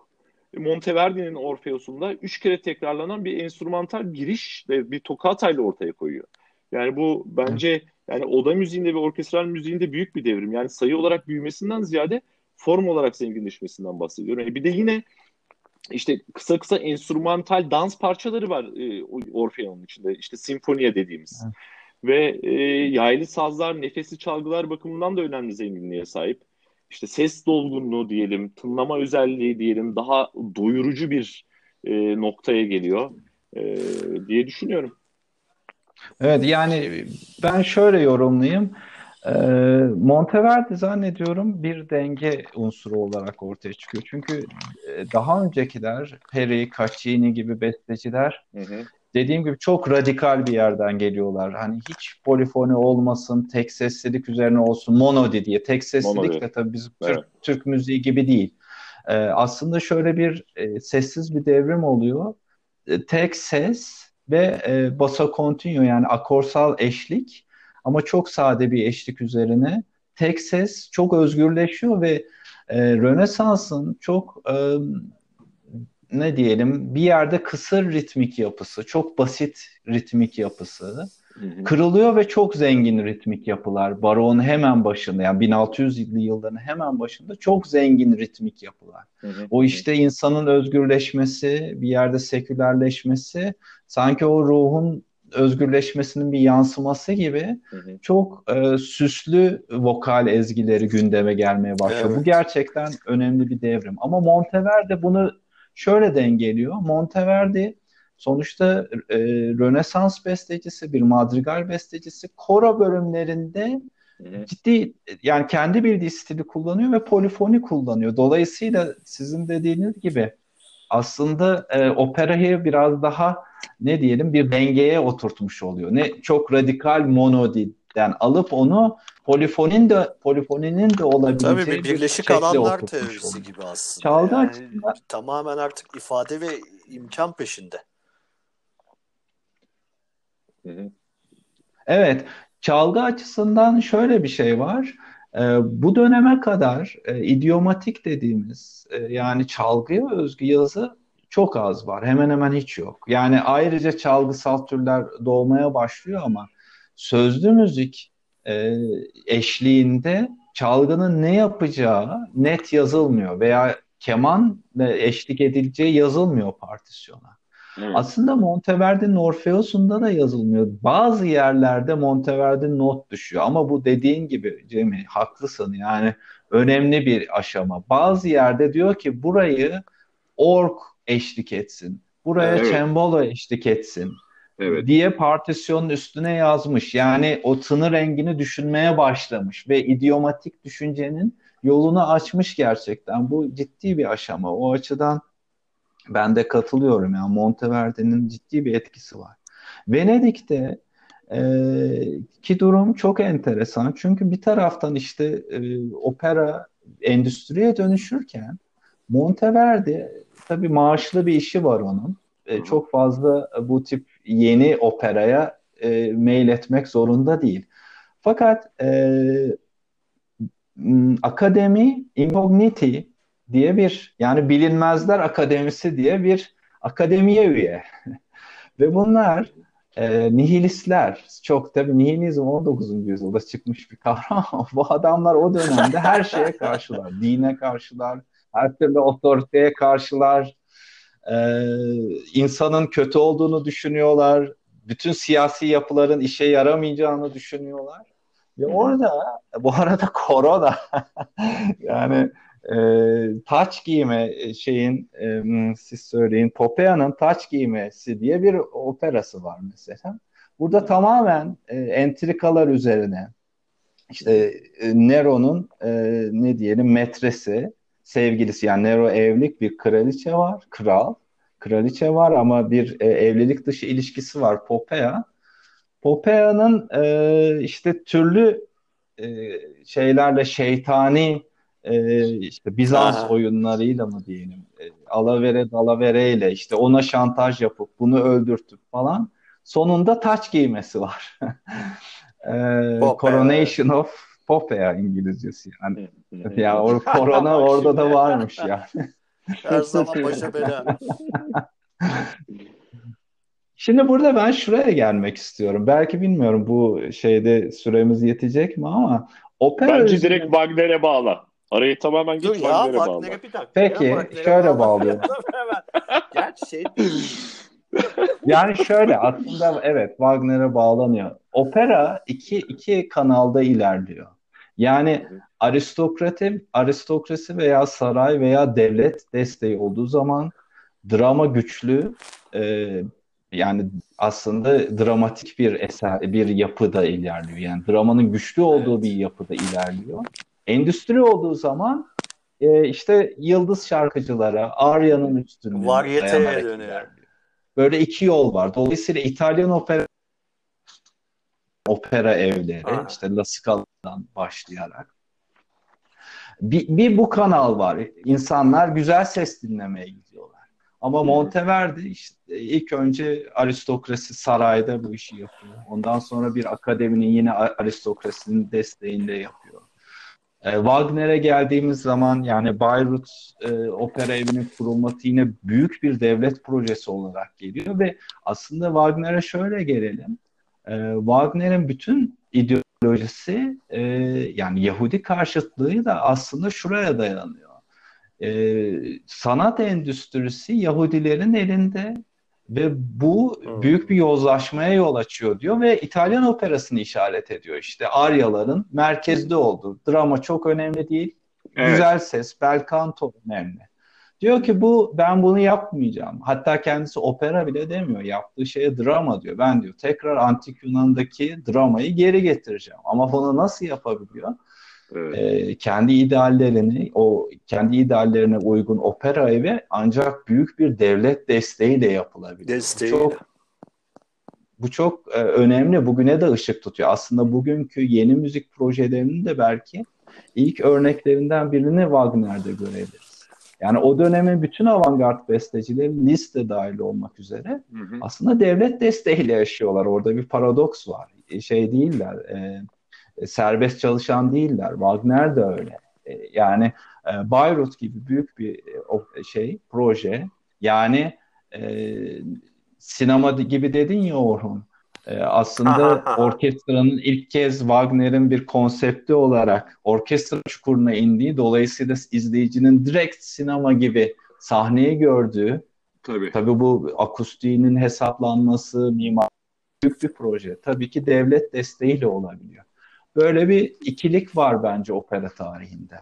Monteverdi'nin 0.57 1.35
Orpheus'unda 1.35 2.15
üç 2.15 2.41
kere 2.41 2.63
tekrarlanan 2.63 3.25
bir 3.25 3.43
enstrümantal 3.43 4.13
giriş 4.13 4.67
ve 4.69 4.91
bir 4.91 5.01
tokatayla 5.01 5.63
ortaya 5.63 5.93
koyuyor. 5.93 6.27
Yani 6.73 6.97
bu 6.97 7.25
bence 7.27 7.83
yani 8.11 8.25
oda 8.25 8.55
müziğinde 8.55 8.95
ve 8.95 8.99
orkestral 8.99 9.45
müziğinde 9.45 9.93
büyük 9.93 10.17
bir 10.17 10.25
devrim. 10.25 10.53
Yani 10.53 10.69
sayı 10.69 10.97
olarak 10.97 11.29
büyümesinden 11.29 11.83
ziyade 11.83 12.21
form 12.57 12.89
olarak 12.89 13.17
zenginleşmesinden 13.17 14.01
bahsediyorum. 14.01 14.49
E 14.49 14.55
bir 14.55 14.65
de 14.65 14.69
yine 14.69 15.03
işte 15.91 16.21
kısa 16.35 16.59
kısa 16.59 16.77
enstrümantal 16.77 17.71
dans 17.71 17.99
parçaları 17.99 18.49
var 18.51 18.65
e, 18.65 19.05
Orfeon'un 19.33 19.85
içinde. 19.85 20.15
İşte 20.15 20.37
simfoniye 20.37 20.95
dediğimiz. 20.95 21.43
Evet. 21.45 21.55
Ve 22.05 22.41
e, 22.43 22.53
yaylı 22.89 23.27
sazlar, 23.27 23.83
nefesli 23.83 24.19
çalgılar 24.19 24.71
bakımından 24.71 25.17
da 25.17 25.21
önemli 25.21 25.55
zenginliğe 25.55 26.05
sahip. 26.05 26.43
İşte 26.91 27.07
ses 27.07 27.47
dolgunluğu 27.47 28.09
diyelim, 28.09 28.49
tınlama 28.49 28.99
özelliği 28.99 29.59
diyelim 29.59 29.97
daha 29.97 30.33
doyurucu 30.57 31.11
bir 31.11 31.45
e, 31.85 32.21
noktaya 32.21 32.65
geliyor 32.65 33.11
e, 33.57 33.77
diye 34.29 34.47
düşünüyorum. 34.47 34.97
Evet 36.21 36.45
yani 36.45 37.07
ben 37.43 37.63
şöyle 37.63 38.01
yorumlayayım. 38.01 38.71
E, 39.27 39.33
Monteverdi 39.97 40.77
zannediyorum 40.77 41.63
bir 41.63 41.91
denge 41.91 42.45
unsuru 42.55 42.99
olarak 42.99 43.43
ortaya 43.43 43.73
çıkıyor. 43.73 44.05
Çünkü 44.07 44.45
e, 44.89 45.13
daha 45.13 45.45
öncekiler 45.45 46.19
Peri, 46.33 46.71
Caccini 46.79 47.35
gibi 47.35 47.61
besteciler 47.61 48.45
hı 48.55 48.61
hı. 48.61 48.85
dediğim 49.15 49.45
gibi 49.45 49.59
çok 49.59 49.91
radikal 49.91 50.47
bir 50.47 50.53
yerden 50.53 50.99
geliyorlar. 50.99 51.53
Hani 51.55 51.81
hiç 51.89 52.21
polifoni 52.25 52.75
olmasın, 52.77 53.49
tek 53.53 53.73
seslilik 53.73 54.29
üzerine 54.29 54.59
olsun, 54.59 54.99
monodi 54.99 55.45
diye. 55.45 55.63
Tek 55.63 55.85
seslilik 55.85 56.43
de 56.43 56.53
tabii 56.53 56.73
bizim 56.73 56.93
evet. 57.03 57.17
Türk, 57.17 57.43
Türk 57.43 57.67
müziği 57.67 58.03
gibi 58.03 58.29
değil. 58.29 58.55
E, 59.09 59.17
aslında 59.17 59.81
şöyle 59.81 60.17
bir 60.17 60.45
e, 60.57 60.81
sessiz 60.81 61.37
bir 61.37 61.45
devrim 61.45 61.85
oluyor. 61.85 62.35
E, 62.87 63.07
tek 63.07 63.37
ses 63.37 64.14
ve 64.31 64.63
e, 64.69 64.99
bassa 64.99 65.31
continuo 65.37 65.83
yani 65.83 66.07
akorsal 66.07 66.75
eşlik 66.79 67.47
ama 67.85 68.03
çok 68.03 68.29
sade 68.29 68.71
bir 68.71 68.87
eşlik 68.87 69.21
üzerine 69.21 69.83
tek 70.17 70.41
ses 70.41 70.91
çok 70.91 71.15
özgürleşiyor 71.15 72.01
ve 72.01 72.25
e, 72.69 72.97
Rönesans'ın 72.97 73.97
çok 74.01 74.43
e, 74.51 74.55
ne 76.13 76.37
diyelim 76.37 76.95
bir 76.95 77.01
yerde 77.01 77.43
kısır 77.43 77.93
ritmik 77.93 78.39
yapısı, 78.39 78.87
çok 78.87 79.19
basit 79.19 79.67
ritmik 79.89 80.39
yapısı 80.39 81.09
kırılıyor 81.65 82.17
ve 82.17 82.29
çok 82.29 82.55
zengin 82.55 83.05
ritmik 83.05 83.49
yapılar. 83.49 84.03
Baro'nun 84.03 84.43
hemen 84.43 84.85
başında 84.85 85.23
yani 85.23 85.45
1600'lü 85.45 86.19
yılların 86.19 86.57
hemen 86.57 86.99
başında 87.01 87.37
çok 87.37 87.67
zengin 87.67 88.17
ritmik 88.17 88.63
yapılar. 88.63 89.05
O 89.51 89.65
işte 89.65 89.95
insanın 89.95 90.47
özgürleşmesi, 90.47 91.75
bir 91.77 91.89
yerde 91.89 92.19
sekülerleşmesi 92.19 93.55
sanki 93.87 94.27
o 94.27 94.49
ruhun 94.49 95.05
özgürleşmesinin 95.33 96.33
bir 96.33 96.39
yansıması 96.39 97.13
gibi 97.13 97.61
çok 98.03 98.45
e, 98.57 98.79
süslü 98.79 99.67
vokal 99.71 100.27
ezgileri 100.27 100.89
gündeme 100.89 101.35
gelmeye 101.35 101.79
başlıyor. 101.79 102.07
Evet. 102.07 102.19
Bu 102.19 102.25
gerçekten 102.25 102.89
önemli 103.07 103.51
bir 103.51 103.61
devrim. 103.61 103.95
Ama 103.99 104.21
Monteverdi 104.21 105.03
bunu 105.03 105.33
şöyle 105.75 106.15
dengeliyor. 106.15 106.75
Monteverdi 106.75 107.75
sonuçta 108.17 108.87
e, 109.09 109.19
Rönesans 109.59 110.25
bestecisi, 110.27 110.93
bir 110.93 111.03
madrigal 111.03 111.69
bestecisi. 111.69 112.29
Koro 112.37 112.81
bölümlerinde 112.81 113.81
hı 114.19 114.47
ciddi 114.47 114.93
yani 115.23 115.47
kendi 115.47 115.85
bildiği 115.85 116.11
stili 116.11 116.47
kullanıyor 116.47 116.93
ve 116.93 117.05
polifoni 117.05 117.63
kullanıyor. 117.63 118.17
Dolayısıyla 118.17 118.89
sizin 119.05 119.49
dediğiniz 119.49 120.01
gibi 120.01 120.33
aslında 120.91 121.67
e, 121.71 121.91
operayı 121.91 122.65
biraz 122.65 123.03
daha 123.03 123.37
ne 123.81 124.01
diyelim 124.01 124.33
bir 124.33 124.51
dengeye 124.51 125.01
oturtmuş 125.01 125.63
oluyor. 125.63 125.95
Ne 125.95 126.21
çok 126.23 126.53
radikal 126.53 127.01
monodiden 127.01 128.15
alıp 128.21 128.53
onu 128.53 128.97
polifonin 129.25 129.91
de 129.91 130.09
polifoninin 130.23 130.91
de 130.91 131.05
olabileceği 131.05 131.55
Tabii 131.55 131.67
bir 131.67 131.85
birleşik 131.85 132.29
bir 132.29 132.35
alanlar 132.35 132.81
teorisi 132.81 133.27
oluyor. 133.27 133.45
gibi 133.45 133.63
aslında. 133.63 134.03
Çalgı 134.03 134.35
yani, 134.35 134.47
açısından 134.47 134.95
tamamen 135.09 135.59
artık 135.59 135.97
ifade 135.97 136.41
ve 136.41 136.47
imkan 136.89 137.33
peşinde. 137.33 137.77
Evet, 141.87 142.25
çalgı 142.61 143.03
açısından 143.03 143.81
şöyle 143.81 144.23
bir 144.23 144.29
şey 144.29 144.61
var. 144.61 144.95
E, 145.35 145.41
bu 145.83 145.97
döneme 145.97 146.41
kadar 146.41 146.97
e, 147.05 147.25
idiomatik 147.25 148.05
dediğimiz 148.05 148.87
e, 148.91 148.97
yani 148.97 149.47
çalgıya 149.47 150.11
özgü 150.11 150.45
yazı 150.45 150.97
çok 151.31 151.57
az 151.57 151.87
var. 151.87 152.07
Hemen 152.07 152.31
hemen 152.31 152.53
hiç 152.53 152.79
yok. 152.79 153.05
Yani 153.09 153.41
ayrıca 153.41 153.97
çalgısal 153.97 154.67
türler 154.67 155.05
doğmaya 155.25 155.75
başlıyor 155.75 156.23
ama 156.25 156.49
sözlü 156.97 157.53
müzik 157.53 158.13
e, 158.47 158.75
eşliğinde 159.27 160.29
çalgının 160.55 161.23
ne 161.23 161.35
yapacağı 161.35 162.29
net 162.35 162.73
yazılmıyor 162.73 163.41
veya 163.41 163.77
keman 164.01 164.65
eşlik 164.81 165.41
edileceği 165.41 165.95
yazılmıyor 165.95 166.59
partisyona. 166.59 167.39
Evet. 167.79 167.91
Aslında 167.95 168.37
Monteverdi'nin 168.37 169.17
Orfeus'unda 169.17 170.01
da 170.01 170.11
yazılmıyor. 170.11 170.67
Bazı 170.83 171.27
yerlerde 171.27 171.95
Monteverdi 171.95 172.79
not 172.79 173.11
düşüyor 173.11 173.43
ama 173.47 173.69
bu 173.69 173.85
dediğin 173.85 174.29
gibi 174.29 174.65
Cemil 174.69 175.05
haklısın 175.05 175.73
yani 175.73 176.15
önemli 176.51 177.07
bir 177.07 177.39
aşama. 177.39 177.85
Bazı 177.89 178.29
yerde 178.29 178.73
diyor 178.73 178.95
ki 178.95 179.23
burayı 179.23 179.83
ork 180.37 180.81
eşlik 181.07 181.53
etsin. 181.53 182.03
Buraya 182.25 182.57
evet. 182.57 182.73
cembalo 182.73 183.23
eşlik 183.23 183.67
etsin. 183.67 184.13
Evet. 184.59 184.87
diye 184.87 185.11
partisyonun 185.11 185.89
üstüne 185.89 186.33
yazmış. 186.33 186.95
Yani 186.95 187.41
o 187.43 187.61
tını 187.61 187.93
rengini 187.93 188.39
düşünmeye 188.39 188.99
başlamış 188.99 189.69
ve 189.69 189.85
idiomatik 189.85 190.65
düşüncenin 190.65 191.39
yolunu 191.63 192.13
açmış 192.13 192.57
gerçekten. 192.57 193.31
Bu 193.31 193.55
ciddi 193.55 193.99
bir 193.99 194.13
aşama. 194.13 194.55
O 194.55 194.73
açıdan 194.73 195.21
ben 196.09 196.37
de 196.37 196.49
katılıyorum. 196.49 197.15
Yani 197.15 197.35
Monteverdi'nin 197.35 198.29
ciddi 198.29 198.65
bir 198.65 198.75
etkisi 198.75 199.19
var. 199.19 199.37
Venedik'te 199.89 200.79
e, 201.33 201.41
ki 202.43 202.59
durum 202.59 202.95
çok 202.95 203.21
enteresan. 203.21 203.95
Çünkü 203.97 204.31
bir 204.31 204.43
taraftan 204.43 204.95
işte 204.95 205.25
e, 205.51 205.91
opera 205.93 206.67
endüstriye 207.01 207.77
dönüşürken 207.77 208.59
Monteverdi 209.09 210.25
tabii 210.49 210.69
maaşlı 210.69 211.27
bir 211.27 211.33
işi 211.33 211.65
var 211.65 211.81
onun. 211.81 212.17
E, 212.47 212.65
çok 212.65 212.91
fazla 212.91 213.51
bu 213.63 213.83
tip 213.83 214.07
yeni 214.25 214.77
operaya 214.77 215.59
e, 215.81 216.13
mail 216.13 216.49
etmek 216.49 216.89
zorunda 216.89 217.43
değil. 217.43 217.67
Fakat 218.21 218.81
e, 218.83 219.57
Akademi 221.23 222.05
Incogniti 222.17 223.09
diye 223.53 223.77
bir 223.77 224.15
yani 224.19 224.49
bilinmezler 224.49 225.19
akademisi 225.19 225.97
diye 225.97 226.25
bir 226.25 226.55
akademiye 226.81 227.47
üye. 227.47 227.85
Ve 228.81 228.95
bunlar 228.95 229.53
e, 229.97 230.37
nihilistler. 230.37 231.25
Çok 231.43 231.75
tabii 231.75 231.99
nihilizm 231.99 232.43
19. 232.43 233.07
yüzyılda 233.07 233.41
çıkmış 233.41 233.91
bir 233.91 233.97
kavram 233.97 234.67
bu 234.73 234.93
adamlar 234.93 235.35
o 235.35 235.55
dönemde 235.55 235.99
her 235.99 236.25
şeye 236.25 236.57
karşılar. 236.57 237.13
Dine 237.21 237.57
karşılar, 237.57 238.21
her 238.53 238.75
türlü 238.77 239.01
otoriteye 239.01 239.73
karşılar, 239.73 240.57
e, 241.33 241.37
insanın 242.35 242.87
kötü 242.87 243.19
olduğunu 243.19 243.65
düşünüyorlar. 243.65 244.53
Bütün 244.89 245.13
siyasi 245.13 245.67
yapıların 245.67 246.21
işe 246.21 246.45
yaramayacağını 246.45 247.35
düşünüyorlar. 247.35 248.03
Ve 248.59 248.67
orada 248.67 249.11
bu 249.61 249.73
arada 249.73 250.09
korona 250.15 250.79
yani 251.79 252.31
e, 252.73 252.77
taç 253.47 253.85
giyme 253.85 254.55
şeyin 254.55 255.11
e, 255.21 255.43
siz 255.77 256.01
söyleyin 256.01 256.51
Popea'nın 256.51 257.13
taç 257.13 257.51
giymesi 257.51 258.21
diye 258.21 258.43
bir 258.43 258.55
operası 258.55 259.45
var 259.45 259.59
mesela. 259.71 260.19
Burada 260.59 260.85
tamamen 260.85 261.57
e, 261.69 261.77
entrikalar 261.77 262.69
üzerine 262.69 263.29
işte 264.11 264.55
e, 264.81 264.93
Nero'nun 264.95 265.69
e, 265.85 265.91
ne 266.33 266.59
diyelim 266.59 266.93
metresi 266.93 267.73
sevgilisi 268.05 268.67
yani 268.67 268.83
Nero 268.83 269.11
evlilik 269.11 269.61
bir 269.61 269.77
kraliçe 269.77 270.33
var, 270.33 270.67
kral. 270.71 271.15
Kraliçe 271.59 272.11
var 272.11 272.33
ama 272.33 272.71
bir 272.71 273.01
e, 273.01 273.07
evlilik 273.07 273.67
dışı 273.67 273.87
ilişkisi 273.87 274.41
var 274.41 274.67
Popea. 274.67 275.25
Popea'nın 276.03 276.89
e, 276.95 277.63
işte 277.63 278.05
türlü 278.05 278.67
e, 279.19 279.27
şeylerle 279.85 280.45
şeytani 280.45 281.43
e, 281.85 282.29
işte 282.29 282.77
Bizans 282.77 283.17
Aha. 283.17 283.29
oyunlarıyla 283.29 284.07
mı 284.07 284.27
diyelim 284.27 284.67
e, 284.81 284.85
alavere 285.11 285.71
dalavere 285.71 286.33
ile 286.33 286.53
işte 286.53 286.75
ona 286.75 287.03
şantaj 287.03 287.61
yapıp 287.61 287.89
bunu 287.99 288.21
öldürtüp 288.21 288.81
falan 288.91 289.31
sonunda 289.65 290.21
taç 290.21 290.53
giymesi 290.53 291.01
var. 291.01 291.39
e, 292.47 292.53
Coronation 293.21 293.89
of 293.89 294.35
Popea 294.47 294.95
İngilizcesi 294.95 295.71
yani. 295.83 296.09
ya 296.57 296.83
o 296.83 297.01
korona 297.01 297.59
orada 297.61 297.97
da 297.97 298.11
varmış 298.11 298.59
yani. 298.59 299.09
Her 299.63 299.81
zaman 299.81 300.25
başa 300.25 300.55
bela. 300.55 300.99
Şimdi 303.77 304.09
burada 304.09 304.37
ben 304.37 304.51
şuraya 304.51 304.91
gelmek 304.91 305.37
istiyorum. 305.37 305.87
Belki 305.87 306.21
bilmiyorum 306.21 306.67
bu 306.67 307.01
şeyde 307.13 307.73
süremiz 307.73 308.23
yetecek 308.23 308.79
mi 308.79 308.89
ama 308.89 309.29
opera 309.61 309.89
Bence 309.89 310.03
özünün... 310.15 310.21
direkt 310.21 310.45
Wagner'e 310.45 311.03
bağla. 311.03 311.47
Arayı 311.75 311.99
tamamen 311.99 312.39
git 312.39 312.55
Wagner'e 312.55 312.97
bağla. 312.97 313.21
Wagner'e 313.21 313.43
bir 313.43 313.53
dakika. 313.53 313.71
Peki 313.75 314.05
ya, 314.05 314.27
şöyle 314.45 314.79
bağlıyorum. 314.79 315.21
Gerçi 316.35 316.67
şey 316.67 316.85
yani 318.47 318.85
şöyle 318.85 319.19
aslında 319.19 319.81
evet 319.83 320.11
Wagner'e 320.11 320.75
bağlanıyor. 320.75 321.31
Opera 321.53 322.23
iki, 322.27 322.59
iki 322.59 323.09
kanalda 323.09 323.63
ilerliyor. 323.63 324.27
Yani 324.79 325.27
aristokrati, 325.61 326.65
aristokrasi 326.73 327.57
veya 327.57 327.87
saray 327.87 328.41
veya 328.41 328.77
devlet 328.77 329.33
desteği 329.33 329.77
olduğu 329.77 330.07
zaman 330.07 330.51
drama 331.11 331.47
güçlü 331.47 332.15
e, 332.55 332.91
yani 333.53 333.87
aslında 334.19 334.99
dramatik 334.99 335.59
bir 335.59 335.81
eser, 335.81 336.33
bir 336.33 336.49
yapıda 336.49 337.05
ilerliyor. 337.05 337.59
Yani 337.59 337.87
dramanın 337.87 338.33
güçlü 338.33 338.63
olduğu 338.63 339.03
bir 339.03 339.13
yapıda 339.13 339.55
ilerliyor. 339.55 340.25
Endüstri 340.67 341.23
olduğu 341.23 341.55
zaman 341.55 342.09
e, 342.61 342.89
işte 342.89 343.35
yıldız 343.39 343.87
şarkıcılara, 343.87 344.73
Arya'nın 344.77 345.37
üstünlüğüne 345.37 345.87
Varyeteye 345.87 346.65
dönüyor. 346.65 347.07
Böyle 347.77 348.01
iki 348.01 348.25
yol 348.25 348.55
var. 348.55 348.75
Dolayısıyla 348.75 349.21
İtalyan 349.21 349.71
opera 349.71 350.07
opera 351.87 352.35
evleri, 352.35 352.83
ha. 352.83 353.07
işte 353.09 353.35
La 353.35 353.45
Scala'dan 353.45 354.29
başlayarak. 354.37 355.15
Bir, 356.61 356.89
bir 356.89 357.17
bu 357.19 357.29
kanal 357.29 357.79
var. 357.79 357.99
İnsanlar 358.25 358.89
güzel 358.89 359.25
ses 359.25 359.63
dinlemeye 359.63 360.07
gidiyorlar. 360.07 360.61
Ama 361.01 361.25
Monteverdi 361.25 362.09
işte 362.09 362.59
ilk 362.59 362.93
önce 362.93 363.51
aristokrasi 363.55 364.35
sarayda 364.35 365.05
bu 365.05 365.15
işi 365.15 365.37
yapıyor. 365.37 365.75
Ondan 365.89 366.19
sonra 366.19 366.55
bir 366.55 366.73
akademinin 366.73 367.27
yine 367.27 367.53
aristokrasinin 367.53 368.71
desteğinde 368.71 369.33
yapıyor. 369.33 369.64
E, 370.65 370.73
Wagner'e 370.73 371.39
geldiğimiz 371.39 372.03
zaman 372.03 372.43
yani 372.43 372.81
Bayrut 372.81 373.29
e, 373.61 373.73
Opera 373.89 374.37
Evi'nin 374.37 374.71
kurulması 374.79 375.29
yine 375.29 375.49
büyük 375.65 376.03
bir 376.03 376.21
devlet 376.21 376.65
projesi 376.65 377.11
olarak 377.11 377.59
geliyor 377.59 377.99
ve 377.99 378.19
aslında 378.45 378.87
Wagner'e 378.87 379.41
şöyle 379.41 379.85
gelelim. 379.85 380.39
E, 380.89 381.15
Wagner'in 381.19 381.89
bütün 381.89 382.39
ideolojisi 382.53 383.79
e, 383.91 384.01
yani 384.55 384.83
Yahudi 384.83 385.23
karşıtlığı 385.23 386.05
da 386.05 386.23
aslında 386.23 386.71
şuraya 386.71 387.19
dayanıyor. 387.19 387.71
E, 388.43 388.93
sanat 389.27 389.81
endüstrisi 389.81 390.73
Yahudilerin 390.73 391.55
elinde 391.55 392.15
ve 392.71 392.93
bu 393.21 393.61
hmm. 393.63 393.83
büyük 393.83 394.11
bir 394.11 394.17
yozlaşmaya 394.17 394.93
yol 394.93 395.15
açıyor 395.15 395.61
diyor 395.61 395.81
ve 395.81 396.01
İtalyan 396.01 396.45
operasını 396.45 397.01
işaret 397.01 397.51
ediyor 397.51 397.77
işte 397.77 398.09
Aryaların 398.09 398.87
merkezde 398.93 399.57
olduğu. 399.57 400.01
Drama 400.09 400.43
çok 400.43 400.67
önemli 400.67 401.09
değil. 401.09 401.37
Evet. 401.77 401.91
Güzel 401.91 402.19
ses, 402.19 402.61
bel 402.61 402.87
canto 402.91 403.33
önemli. 403.47 403.81
Diyor 404.41 404.63
ki 404.63 404.81
bu 404.81 405.15
ben 405.19 405.43
bunu 405.43 405.59
yapmayacağım. 405.59 406.41
Hatta 406.41 406.81
kendisi 406.81 407.21
opera 407.21 407.67
bile 407.67 407.91
demiyor. 407.91 408.21
Yaptığı 408.21 408.67
şeye 408.67 408.99
drama 408.99 409.43
diyor. 409.43 409.59
Ben 409.59 409.83
diyor 409.83 409.95
tekrar 409.95 410.37
antik 410.37 410.83
Yunan'daki 410.83 411.67
dramayı 411.67 412.17
geri 412.17 412.43
getireceğim. 412.43 413.01
Ama 413.05 413.33
bunu 413.33 413.57
nasıl 413.57 413.87
yapabiliyor? 413.87 414.55
Evet. 415.15 415.39
Ee, 415.39 415.75
kendi 415.75 416.13
ideallerini, 416.13 417.11
o 417.15 417.49
kendi 417.67 417.97
ideallerine 417.97 418.59
uygun 418.59 418.99
opera 418.99 419.51
evi 419.51 419.81
ancak 419.91 420.49
büyük 420.49 420.79
bir 420.79 420.99
devlet 420.99 421.49
desteğiyle 421.49 422.13
yapılabilir. 422.13 422.69
Desteğiyle. 422.69 423.19
Çok, 423.19 423.33
bu 424.79 424.91
çok 424.91 425.35
e, 425.35 425.39
önemli. 425.39 426.07
Bugüne 426.07 426.41
de 426.41 426.51
ışık 426.51 426.83
tutuyor. 426.83 427.09
Aslında 427.09 427.53
bugünkü 427.53 428.01
yeni 428.01 428.35
müzik 428.35 428.73
projelerinin 428.73 429.45
de 429.45 429.59
belki 429.59 430.05
ilk 430.55 430.81
örneklerinden 430.81 431.73
birini 431.73 432.03
Wagner'de 432.03 432.73
görebiliriz. 432.73 433.35
Yani 433.81 433.99
o 433.99 434.19
dönemin 434.19 434.63
bütün 434.63 434.85
avantgard 434.85 435.49
bestecileri 435.49 436.27
liste 436.27 436.69
dahil 436.69 436.99
olmak 436.99 437.41
üzere 437.41 437.83
hı 437.93 437.99
hı. 437.99 438.17
aslında 438.21 438.61
devlet 438.61 439.01
desteğiyle 439.01 439.53
yaşıyorlar. 439.53 440.07
Orada 440.07 440.37
bir 440.37 440.47
paradoks 440.47 441.09
var. 441.09 441.31
E, 441.51 441.61
şey 441.61 441.93
değiller. 441.93 442.35
E, 442.49 442.59
e, 442.59 442.83
serbest 443.47 444.01
çalışan 444.01 444.53
değiller. 444.53 444.91
Wagner 444.91 445.57
de 445.57 445.65
öyle. 445.65 445.99
E, 446.27 446.41
yani 446.53 446.93
e, 447.27 447.51
Bayreuth 447.51 447.99
gibi 447.99 448.27
büyük 448.27 448.59
bir 448.59 448.79
e, 449.37 449.43
şey, 449.43 449.79
proje. 449.91 450.49
Yani 450.81 451.39
e, 451.75 452.15
sinema 452.99 453.51
gibi 453.51 453.93
dedin 453.93 454.21
ya 454.21 454.37
Orhun. 454.37 454.85
E, 455.27 455.39
aslında 455.39 456.25
orkestranın 456.39 457.21
ilk 457.25 457.51
kez 457.51 457.79
Wagner'in 457.79 458.51
bir 458.51 458.67
konsepti 458.67 459.35
olarak 459.35 459.99
orkestra 460.05 460.59
çukuruna 460.69 461.15
indiği, 461.15 461.57
dolayısıyla 461.57 462.15
izleyicinin 462.33 463.07
direkt 463.07 463.37
sinema 463.45 463.93
gibi 463.93 464.35
sahneyi 464.61 465.19
gördüğü, 465.19 465.85
tabii, 466.23 466.51
tabii 466.53 466.81
bu 466.81 467.15
akustiğinin 467.19 467.97
hesaplanması, 467.97 469.13
mimar 469.13 469.49
büyük 470.03 470.23
bir 470.23 470.29
proje. 470.29 470.81
Tabii 470.81 471.11
ki 471.11 471.27
devlet 471.27 471.73
desteğiyle 471.73 472.27
olabiliyor. 472.27 472.85
Böyle 473.37 473.69
bir 473.69 473.97
ikilik 474.01 474.57
var 474.57 474.83
bence 474.83 475.13
opera 475.13 475.49
tarihinde. 475.49 476.21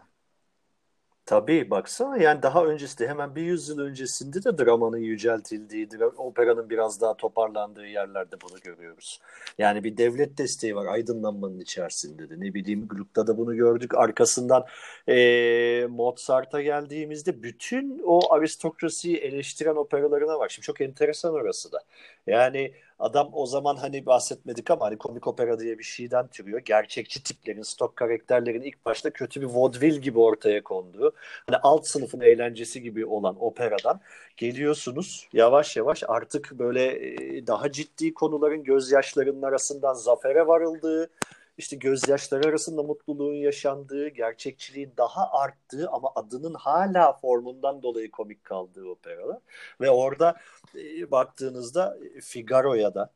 Tabii 1.26 1.70
baksana 1.70 2.16
yani 2.16 2.42
daha 2.42 2.64
öncesinde 2.64 3.08
hemen 3.08 3.34
bir 3.34 3.42
yüzyıl 3.42 3.78
öncesinde 3.78 4.44
de 4.44 4.58
dramanın 4.58 4.98
yüceltildiği, 4.98 5.88
operanın 6.16 6.70
biraz 6.70 7.00
daha 7.00 7.16
toparlandığı 7.16 7.86
yerlerde 7.86 8.36
bunu 8.40 8.60
görüyoruz. 8.60 9.20
Yani 9.58 9.84
bir 9.84 9.96
devlet 9.96 10.38
desteği 10.38 10.76
var 10.76 10.86
aydınlanmanın 10.86 11.60
içerisinde 11.60 12.30
de. 12.30 12.40
Ne 12.40 12.54
bileyim 12.54 12.88
Gluck'ta 12.88 13.26
da 13.26 13.38
bunu 13.38 13.56
gördük. 13.56 13.94
Arkasından 13.94 14.64
e, 15.08 15.86
Mozart'a 15.90 16.62
geldiğimizde 16.62 17.42
bütün 17.42 18.02
o 18.04 18.32
aristokrasiyi 18.34 19.16
eleştiren 19.16 19.76
operalarına 19.76 20.38
var. 20.38 20.48
Şimdi 20.48 20.66
çok 20.66 20.80
enteresan 20.80 21.34
orası 21.34 21.72
da. 21.72 21.78
Yani 22.26 22.72
Adam 22.98 23.30
o 23.32 23.46
zaman 23.46 23.76
hani 23.76 24.06
bahsetmedik 24.06 24.70
ama 24.70 24.86
hani 24.86 24.98
komik 24.98 25.26
opera 25.26 25.60
diye 25.60 25.78
bir 25.78 25.84
şeyden 25.84 26.26
türüyor. 26.26 26.60
Gerçekçi 26.60 27.22
tiplerin, 27.22 27.62
stok 27.62 27.96
karakterlerin 27.96 28.62
ilk 28.62 28.84
başta 28.84 29.10
kötü 29.10 29.40
bir 29.40 29.46
vaudeville 29.46 29.98
gibi 29.98 30.18
ortaya 30.18 30.62
konduğu, 30.62 31.12
hani 31.46 31.56
alt 31.56 31.86
sınıfın 31.86 32.20
eğlencesi 32.20 32.82
gibi 32.82 33.06
olan 33.06 33.36
operadan 33.44 34.00
geliyorsunuz 34.36 35.28
yavaş 35.32 35.76
yavaş 35.76 36.02
artık 36.08 36.52
böyle 36.58 37.00
daha 37.46 37.72
ciddi 37.72 38.14
konuların 38.14 38.64
gözyaşlarının 38.64 39.42
arasından 39.42 39.94
zafere 39.94 40.46
varıldığı, 40.46 41.10
işte 41.58 41.76
gözyaşları 41.76 42.48
arasında 42.48 42.82
mutluluğun 42.82 43.34
yaşandığı, 43.34 44.08
gerçekçiliğin 44.08 44.92
daha 44.96 45.30
arttığı 45.32 45.88
ama 45.90 46.12
adının 46.14 46.54
hala 46.54 47.12
formundan 47.12 47.82
dolayı 47.82 48.10
komik 48.10 48.44
kaldığı 48.44 48.88
operalar. 48.88 49.38
Ve 49.80 49.90
orada 49.90 50.36
e, 50.74 51.10
baktığınızda 51.10 51.98
Figaro'ya 52.22 52.94
da 52.94 53.12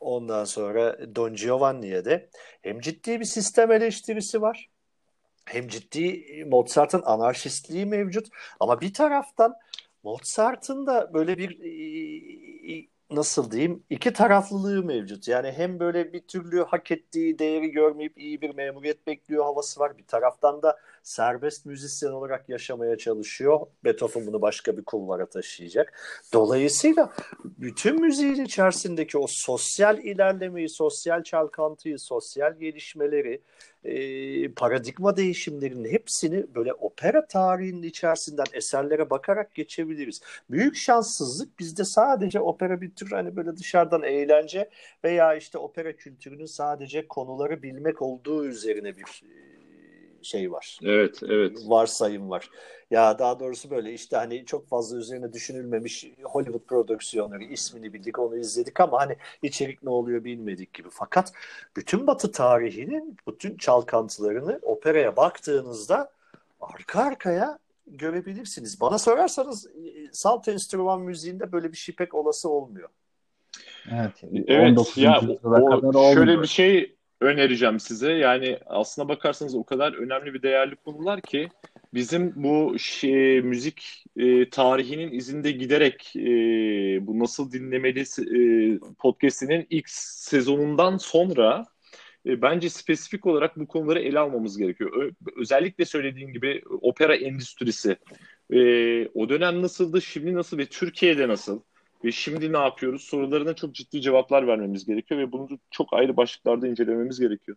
ondan 0.00 0.44
sonra 0.44 1.14
Don 1.16 1.34
Giovanni'ye 1.34 2.04
de 2.04 2.30
hem 2.62 2.80
ciddi 2.80 3.20
bir 3.20 3.24
sistem 3.24 3.72
eleştirisi 3.72 4.42
var 4.42 4.70
hem 5.44 5.68
ciddi 5.68 6.24
Mozart'ın 6.44 7.02
anarşistliği 7.04 7.86
mevcut 7.86 8.28
ama 8.60 8.80
bir 8.80 8.94
taraftan 8.94 9.54
Mozart'ın 10.02 10.86
da 10.86 11.14
böyle 11.14 11.38
bir 11.38 11.60
e, 11.60 11.68
e, 11.68 12.49
nasıl 13.10 13.50
diyeyim 13.50 13.84
iki 13.90 14.12
taraflılığı 14.12 14.84
mevcut. 14.84 15.28
Yani 15.28 15.52
hem 15.52 15.80
böyle 15.80 16.12
bir 16.12 16.20
türlü 16.20 16.62
hak 16.64 16.90
ettiği 16.90 17.38
değeri 17.38 17.70
görmeyip 17.70 18.18
iyi 18.18 18.40
bir 18.40 18.54
memuriyet 18.54 19.06
bekliyor 19.06 19.44
havası 19.44 19.80
var. 19.80 19.98
Bir 19.98 20.06
taraftan 20.06 20.62
da 20.62 20.78
serbest 21.02 21.66
müzisyen 21.66 22.10
olarak 22.10 22.48
yaşamaya 22.48 22.98
çalışıyor. 22.98 23.60
Beethoven 23.84 24.26
bunu 24.26 24.42
başka 24.42 24.76
bir 24.76 24.84
kulvara 24.84 25.26
taşıyacak. 25.26 25.92
Dolayısıyla 26.32 27.12
bütün 27.44 28.00
müziğin 28.00 28.44
içerisindeki 28.44 29.18
o 29.18 29.26
sosyal 29.28 29.98
ilerlemeyi, 29.98 30.68
sosyal 30.68 31.22
çalkantıyı, 31.22 31.98
sosyal 31.98 32.58
gelişmeleri, 32.58 33.42
e, 33.84 34.52
paradigma 34.52 35.16
değişimlerinin 35.16 35.92
hepsini 35.92 36.54
böyle 36.54 36.72
opera 36.72 37.26
tarihinin 37.26 37.82
içerisinden 37.82 38.44
eserlere 38.52 39.10
bakarak 39.10 39.54
geçebiliriz. 39.54 40.20
Büyük 40.50 40.76
şanssızlık 40.76 41.58
bizde 41.58 41.84
sadece 41.84 42.40
opera 42.40 42.80
bir 42.80 42.94
tür 42.94 43.10
hani 43.10 43.36
böyle 43.36 43.56
dışarıdan 43.56 44.02
eğlence 44.02 44.70
veya 45.04 45.34
işte 45.34 45.58
opera 45.58 45.96
kültürünün 45.96 46.46
sadece 46.46 47.08
konuları 47.08 47.62
bilmek 47.62 48.02
olduğu 48.02 48.46
üzerine 48.46 48.96
bir 48.96 49.22
şey 50.22 50.52
var. 50.52 50.78
Evet, 50.82 51.20
evet. 51.22 51.58
Varsayım 51.66 52.30
var. 52.30 52.50
Ya 52.90 53.18
daha 53.18 53.40
doğrusu 53.40 53.70
böyle 53.70 53.92
işte 53.92 54.16
hani 54.16 54.44
çok 54.44 54.68
fazla 54.68 54.96
üzerine 54.96 55.32
düşünülmemiş 55.32 56.06
Hollywood 56.22 56.66
prodüksiyonları 56.66 57.44
ismini 57.44 57.92
bildik 57.92 58.18
onu 58.18 58.36
izledik 58.36 58.80
ama 58.80 59.00
hani 59.00 59.16
içerik 59.42 59.82
ne 59.82 59.90
oluyor 59.90 60.24
bilmedik 60.24 60.72
gibi. 60.74 60.88
Fakat 60.92 61.32
bütün 61.76 62.06
Batı 62.06 62.32
tarihinin 62.32 63.16
bütün 63.28 63.56
çalkantılarını 63.56 64.58
operaya 64.62 65.16
baktığınızda 65.16 66.10
arka 66.60 67.00
arkaya 67.00 67.58
görebilirsiniz. 67.86 68.80
Bana 68.80 68.98
sorarsanız 68.98 69.66
e, 69.66 69.70
salt 70.12 70.48
enstrüman 70.48 71.00
müziğinde 71.00 71.52
böyle 71.52 71.72
bir 71.72 71.76
şey 71.76 71.94
pek 71.94 72.14
olası 72.14 72.48
olmuyor. 72.48 72.88
Evet. 73.92 74.24
Evet 74.46 74.96
ya 74.96 75.20
o, 75.94 76.14
şöyle 76.14 76.42
bir 76.42 76.46
şey 76.46 76.96
önereceğim 77.20 77.80
size. 77.80 78.12
Yani 78.12 78.58
aslına 78.66 79.08
bakarsanız 79.08 79.54
o 79.54 79.64
kadar 79.64 79.92
önemli 79.92 80.34
bir 80.34 80.42
değerli 80.42 80.76
konular 80.76 81.20
ki 81.20 81.48
bizim 81.94 82.32
bu 82.36 82.78
şey, 82.78 83.42
müzik 83.42 84.04
e, 84.16 84.50
tarihinin 84.50 85.12
izinde 85.12 85.50
giderek 85.50 86.16
e, 86.16 86.20
bu 87.06 87.18
nasıl 87.18 87.52
dinlemeli 87.52 88.00
e, 88.00 88.78
podcast'inin 88.98 89.66
ilk 89.70 89.88
sezonundan 89.90 90.96
sonra 90.96 91.64
e, 92.26 92.42
bence 92.42 92.70
spesifik 92.70 93.26
olarak 93.26 93.56
bu 93.58 93.66
konuları 93.66 94.00
ele 94.00 94.18
almamız 94.18 94.58
gerekiyor. 94.58 95.02
Ö, 95.02 95.10
özellikle 95.40 95.84
söylediğin 95.84 96.32
gibi 96.32 96.62
opera 96.82 97.16
endüstrisi 97.16 97.96
e, 98.50 98.58
o 99.08 99.28
dönem 99.28 99.62
nasıldı, 99.62 100.02
şimdi 100.02 100.34
nasıl 100.34 100.58
ve 100.58 100.66
Türkiye'de 100.66 101.28
nasıl? 101.28 101.60
Ve 102.04 102.12
şimdi 102.12 102.52
ne 102.52 102.58
yapıyoruz 102.58 103.02
sorularına 103.02 103.54
çok 103.54 103.74
ciddi 103.74 104.00
cevaplar 104.00 104.46
vermemiz 104.46 104.86
gerekiyor 104.86 105.20
ve 105.20 105.32
bunu 105.32 105.48
çok 105.70 105.92
ayrı 105.92 106.16
başlıklarda 106.16 106.68
incelememiz 106.68 107.20
gerekiyor. 107.20 107.56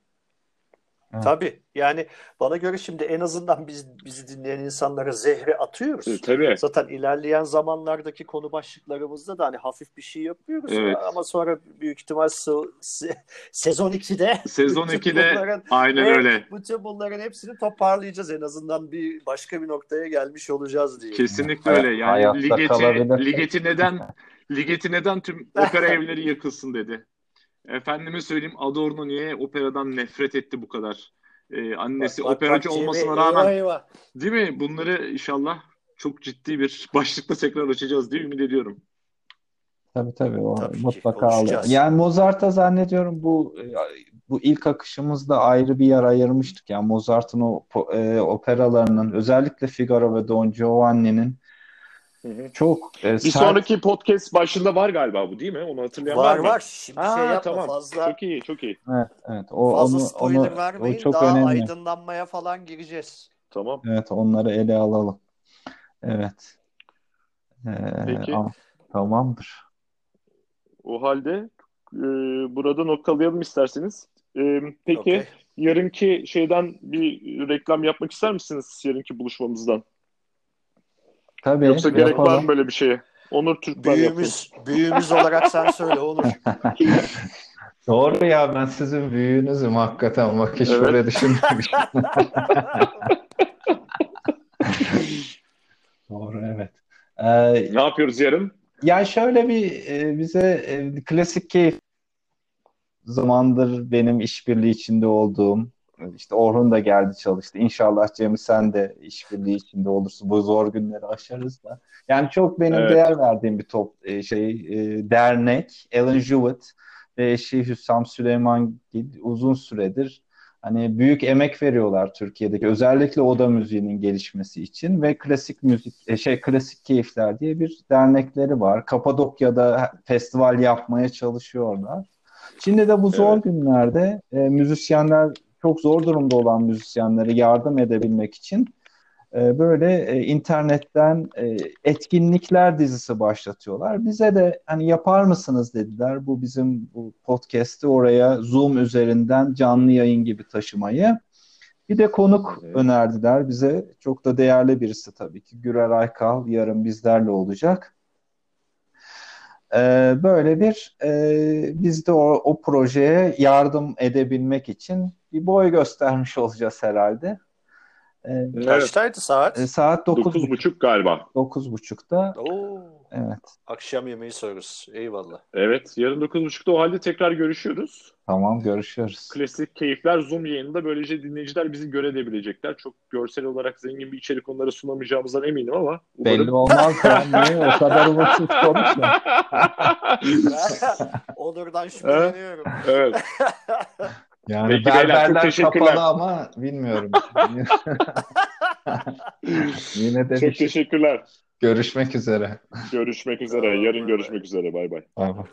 Evet. 1.14 1.24
Tabii. 1.24 1.60
Yani 1.76 2.08
bana 2.40 2.58
göre 2.58 2.78
şimdi 2.78 3.04
en 3.04 3.20
azından 3.20 3.68
biz 3.68 3.88
bizi 4.06 4.28
dinleyen 4.28 4.60
insanlara 4.60 5.12
zehri 5.12 5.58
atıyoruz. 5.58 6.08
E, 6.08 6.22
tabii. 6.22 6.56
Zaten 6.58 6.88
ilerleyen 6.88 7.44
zamanlardaki 7.44 8.24
konu 8.24 8.52
başlıklarımızda 8.52 9.38
da 9.38 9.46
hani 9.46 9.58
hafif 9.58 9.98
bir 9.98 10.02
şey 10.02 10.24
yapıyoruz. 10.24 10.72
Evet. 10.74 10.98
Ama 11.08 11.24
sonra 11.24 11.60
büyük 11.80 12.00
ihtimal 12.00 12.28
se- 12.28 13.16
sezon 13.52 13.92
2'de 13.92 14.42
sezon 14.48 14.88
2'de 14.88 15.32
bunların, 15.36 15.64
aynen 15.70 16.06
evet, 16.06 16.18
öyle. 16.18 16.46
Bütün 16.52 16.84
bunların 16.84 17.20
hepsini 17.20 17.58
toparlayacağız. 17.58 18.32
En 18.32 18.42
azından 18.42 18.92
bir 18.92 19.26
başka 19.26 19.62
bir 19.62 19.68
noktaya 19.68 20.08
gelmiş 20.08 20.50
olacağız 20.50 21.02
diye. 21.02 21.14
Kesinlikle 21.14 21.72
öyle. 21.72 21.96
Yani 21.96 22.44
Ligeti, 22.44 23.26
Ligeti 23.26 23.64
neden 23.64 24.00
Ligeti 24.56 24.92
neden 24.92 25.20
tüm 25.20 25.52
opera 25.68 25.88
evleri 25.88 26.28
yıkılsın 26.28 26.74
dedi. 26.74 27.06
Efendime 27.68 28.22
söyleyeyim 28.22 28.56
Adorno 28.58 29.08
niye 29.08 29.36
operadan 29.36 29.96
nefret 29.96 30.36
etti 30.36 30.62
bu 30.62 30.68
kadar? 30.68 31.14
Ee, 31.52 31.76
annesi 31.76 32.24
bak, 32.24 32.30
bak, 32.30 32.36
operacı 32.36 32.70
bak, 32.70 32.78
olmasına 32.78 33.18
rağmen 33.18 33.40
eyvah, 33.40 33.52
eyvah. 33.52 33.82
değil 34.16 34.34
mi? 34.34 34.60
Bunları 34.60 35.10
inşallah 35.12 35.64
çok 35.98 36.22
ciddi 36.22 36.60
bir 36.60 36.90
başlıkla 36.94 37.36
tekrar 37.36 37.70
açacağız 37.70 38.12
diye 38.12 38.24
ümit 38.24 38.42
ediyorum. 38.42 38.82
Tabii 39.94 40.16
tabii 40.16 40.40
o 40.40 40.56
tabii 40.56 40.78
mutlaka 40.82 41.28
alır. 41.28 41.60
Yani 41.68 41.96
Mozart'a 41.96 42.52
zannediyorum 42.52 43.24
bu 43.24 43.56
e, 43.60 43.74
bu 44.30 44.42
ilk 44.42 44.68
akışımızda 44.68 45.42
ayrı 45.42 45.80
bir 45.80 45.86
yer 45.86 46.04
ayırmıştık. 46.04 46.70
Yani 46.70 46.88
Mozart'ın 46.88 47.42
o 47.42 47.66
e, 47.94 48.20
operalarının 48.20 49.12
özellikle 49.12 49.68
Figaro 49.68 50.16
ve 50.16 50.28
Don 50.28 50.52
Giovanni'nin 50.52 51.38
çok 52.54 53.06
e, 53.06 53.14
bir 53.14 53.18
sert... 53.20 53.34
sonraki 53.34 53.82
podcast 53.82 54.34
başında 54.34 54.76
var 54.76 54.90
galiba 54.90 55.32
bu 55.32 55.40
değil 55.40 55.54
mi? 55.54 55.64
Onu 55.64 55.82
hatırlayan 55.82 56.18
var 56.18 56.26
var 56.26 56.38
mı? 56.40 56.44
Var 56.44 56.60
Şimdi 56.60 57.00
ha, 57.00 57.16
şey 57.16 57.26
yapma 57.26 57.42
tamam. 57.42 57.68
fazla. 57.68 58.10
Çok 58.12 58.24
iyi, 58.24 58.42
çok 58.42 58.64
iyi. 58.64 58.78
Evet, 58.94 59.12
evet. 59.30 59.46
O 59.52 59.72
fazla 59.72 59.98
onu, 59.98 60.06
spoiler 60.06 60.40
onu, 60.40 60.58
vermeyin. 60.58 60.96
O 60.96 61.00
çok 61.00 61.14
daha 61.14 61.32
önemli. 61.38 61.48
aydınlanmaya 61.48 62.26
falan 62.26 62.66
gireceğiz. 62.66 63.30
Tamam. 63.50 63.82
Evet, 63.88 64.12
onları 64.12 64.52
ele 64.52 64.76
alalım. 64.76 65.20
Evet. 66.04 66.58
Ee, 67.68 68.06
Peki. 68.06 68.36
Ama, 68.36 68.52
tamamdır. 68.94 69.64
O 70.84 71.02
halde 71.02 71.50
e, 71.94 72.00
burada 72.56 72.84
noktalayalım 72.84 73.42
isterseniz. 73.42 74.08
E, 74.38 74.62
peki 74.86 75.00
okay. 75.00 75.26
yarınki 75.58 76.24
şeyden 76.28 76.76
bir 76.82 77.22
reklam 77.50 77.84
yapmak 77.84 78.12
ister 78.12 78.34
misiniz 78.34 78.82
yarınki 78.86 79.20
buluşmamızdan? 79.20 79.84
Tabii. 81.44 81.66
Yoksa 81.66 81.90
gerek 81.90 82.10
yapalım. 82.10 82.34
var 82.34 82.42
mı 82.42 82.48
böyle 82.48 82.68
bir 82.68 82.74
şeye? 82.74 83.02
Onur 83.32 83.56
Türkmen 83.62 83.96
büyüğümüz, 83.96 84.52
yapın. 84.52 84.74
büyüğümüz 84.74 85.12
olarak 85.12 85.48
sen 85.48 85.72
söyle 85.72 86.00
olur. 86.00 86.26
Doğru 87.88 88.26
ya 88.26 88.56
ben 88.56 88.66
sizin 88.66 89.12
büyüğünüzüm 89.12 89.76
hakikaten 89.76 90.40
bak 90.40 90.60
hiç 90.60 90.70
evet. 90.70 90.88
öyle 90.88 91.06
düşünmemişim. 91.06 91.80
Doğru 96.10 96.42
evet. 96.46 96.72
Ee, 97.18 97.54
ne 97.76 97.82
yapıyoruz 97.82 98.20
yarın? 98.20 98.52
Ya 98.84 99.06
şöyle 99.06 99.48
bir 99.48 99.88
e, 99.88 100.18
bize 100.18 100.64
e, 100.68 101.04
klasik 101.04 101.50
keyif 101.50 101.76
zamandır 103.06 103.92
benim 103.92 104.20
işbirliği 104.20 104.72
içinde 104.72 105.08
olduğum 105.08 105.73
işte 106.16 106.36
Orhun 106.36 106.72
da 106.72 106.80
geldi 106.80 107.18
çalıştı. 107.18 107.58
İnşallah 107.58 108.14
Cemil 108.14 108.38
sen 108.38 108.74
de 108.74 108.96
işbirliği 109.02 109.56
içinde 109.56 109.90
olursun. 109.90 110.30
Bu 110.30 110.42
zor 110.42 110.74
günleri 110.74 111.06
aşarız 111.06 111.64
da. 111.64 111.80
Yani 112.08 112.30
çok 112.30 112.60
benim 112.60 112.74
evet. 112.74 112.92
değer 112.92 113.18
verdiğim 113.18 113.60
bir 113.60 113.64
top 113.64 113.94
e, 114.04 114.24
şey 114.24 114.50
e, 114.52 115.10
dernek. 115.10 115.90
Alan 115.96 116.20
Jewett 116.20 116.72
ve 117.18 117.32
eşi 117.32 117.68
Hüsam 117.68 118.06
Süleyman 118.06 118.80
uzun 119.22 119.54
süredir 119.54 120.24
hani 120.64 121.00
büyük 121.00 121.24
emek 121.24 121.64
veriyorlar 121.64 122.14
Türkiye'deki 122.14 122.68
özellikle 122.68 123.22
oda 123.22 123.48
müziğinin 123.48 124.02
gelişmesi 124.02 124.64
için 124.64 125.02
ve 125.02 125.18
klasik 125.18 125.64
müzik 125.64 125.94
e, 126.08 126.18
şey 126.18 126.42
klasik 126.42 126.86
keyifler 126.86 127.40
diye 127.40 127.60
bir 127.60 127.80
dernekleri 127.92 128.62
var. 128.62 128.86
Kapadokya'da 128.86 129.92
festival 130.06 130.60
yapmaya 130.60 131.10
çalışıyorlar. 131.10 132.06
Şimdi 132.64 132.88
de 132.88 133.04
bu 133.04 133.10
zor 133.10 133.34
evet. 133.34 133.44
günlerde 133.44 134.22
e, 134.32 134.38
müzisyenler 134.38 135.32
çok 135.64 135.82
zor 135.82 136.04
durumda 136.04 136.36
olan 136.36 136.64
müzisyenlere 136.64 137.34
yardım 137.34 137.80
edebilmek 137.80 138.36
için 138.36 138.68
e, 139.36 139.60
böyle 139.60 140.06
e, 140.12 140.24
internetten 140.24 141.30
e, 141.38 141.58
etkinlikler 141.84 142.80
dizisi 142.80 143.20
başlatıyorlar. 143.20 144.06
Bize 144.06 144.36
de 144.36 144.62
hani 144.66 144.88
yapar 144.88 145.24
mısınız 145.24 145.74
dediler. 145.74 146.28
Bu 146.28 146.42
bizim 146.42 146.90
bu 146.94 147.14
podcast'i 147.24 147.88
oraya 147.88 148.38
Zoom 148.42 148.78
üzerinden 148.78 149.54
canlı 149.54 149.92
yayın 149.92 150.26
gibi 150.26 150.48
taşımayı. 150.48 151.20
Bir 151.90 151.98
de 151.98 152.12
konuk 152.12 152.60
evet. 152.64 152.76
önerdiler 152.76 153.48
bize. 153.50 153.86
Çok 154.00 154.26
da 154.26 154.38
değerli 154.38 154.82
birisi 154.82 155.12
tabii 155.14 155.42
ki. 155.42 155.62
Gürer 155.62 155.90
Aykal 155.90 156.48
yarın 156.48 156.86
bizlerle 156.86 157.30
olacak. 157.30 157.96
Ee, 159.76 160.16
böyle 160.24 160.60
bir 160.60 160.98
e, 161.04 161.84
biz 161.84 162.08
de 162.08 162.12
o, 162.12 162.34
o 162.34 162.62
projeye 162.62 163.36
yardım 163.38 163.96
edebilmek 163.98 164.70
için 164.70 165.14
bir 165.34 165.46
boy 165.46 165.70
göstermiş 165.70 166.38
olacağız 166.38 166.84
herhalde. 166.84 167.40
Ee, 168.26 168.66
Kaçtaydı 168.66 169.22
saat? 169.22 169.60
E, 169.60 169.68
saat 169.68 170.08
9.30 170.08 170.80
galiba. 170.80 171.22
9.30'da. 171.36 172.34
Oo. 172.38 172.80
Evet. 173.12 173.40
Akşam 173.68 174.08
yemeği 174.08 174.32
soruz. 174.32 174.88
Eyvallah. 174.94 175.40
Evet. 175.54 175.94
Yarın 175.98 176.22
9.30'da 176.22 176.72
o 176.72 176.80
halde 176.80 177.00
tekrar 177.00 177.32
görüşüyoruz. 177.32 178.14
Tamam 178.28 178.60
görüşüyoruz. 178.60 179.30
Klasik 179.34 179.76
keyifler 179.76 180.20
Zoom 180.20 180.46
yayında 180.46 180.86
böylece 180.86 181.24
dinleyiciler 181.24 181.74
bizi 181.74 181.90
görebilecekler. 181.90 182.78
Çok 182.78 182.94
görsel 183.10 183.46
olarak 183.46 183.80
zengin 183.80 184.12
bir 184.12 184.18
içerik 184.18 184.50
onlara 184.50 184.72
sunamayacağımızdan 184.72 185.44
eminim 185.44 185.74
ama. 185.74 186.00
Umarım... 186.18 186.40
Belli 186.40 186.52
olmaz 186.52 186.94
ya. 187.04 187.24
Niye? 187.34 187.68
O 187.76 187.80
kadar 187.80 188.08
umutsuz 188.08 188.48
konuşma. 188.48 189.22
Onurdan 191.36 191.88
şüpheleniyorum. 191.88 192.66
Evet. 192.88 193.24
Yani 194.48 194.70
Peki 194.74 194.86
berberler 194.86 195.52
kapalı 195.62 196.04
ama 196.04 196.52
bilmiyorum. 196.58 197.12
Yine 199.96 200.30
de 200.30 200.40
çok 200.40 200.56
şey. 200.56 200.68
teşekkürler. 200.68 201.24
Görüşmek 201.60 202.16
üzere. 202.16 202.60
Görüşmek 202.92 203.42
üzere. 203.42 203.68
Yarın 203.68 204.08
görüşmek 204.08 204.46
üzere. 204.46 204.74
Bay 204.74 204.92
bay. 204.92 205.02
Bay 205.18 205.34
bay. 205.38 205.46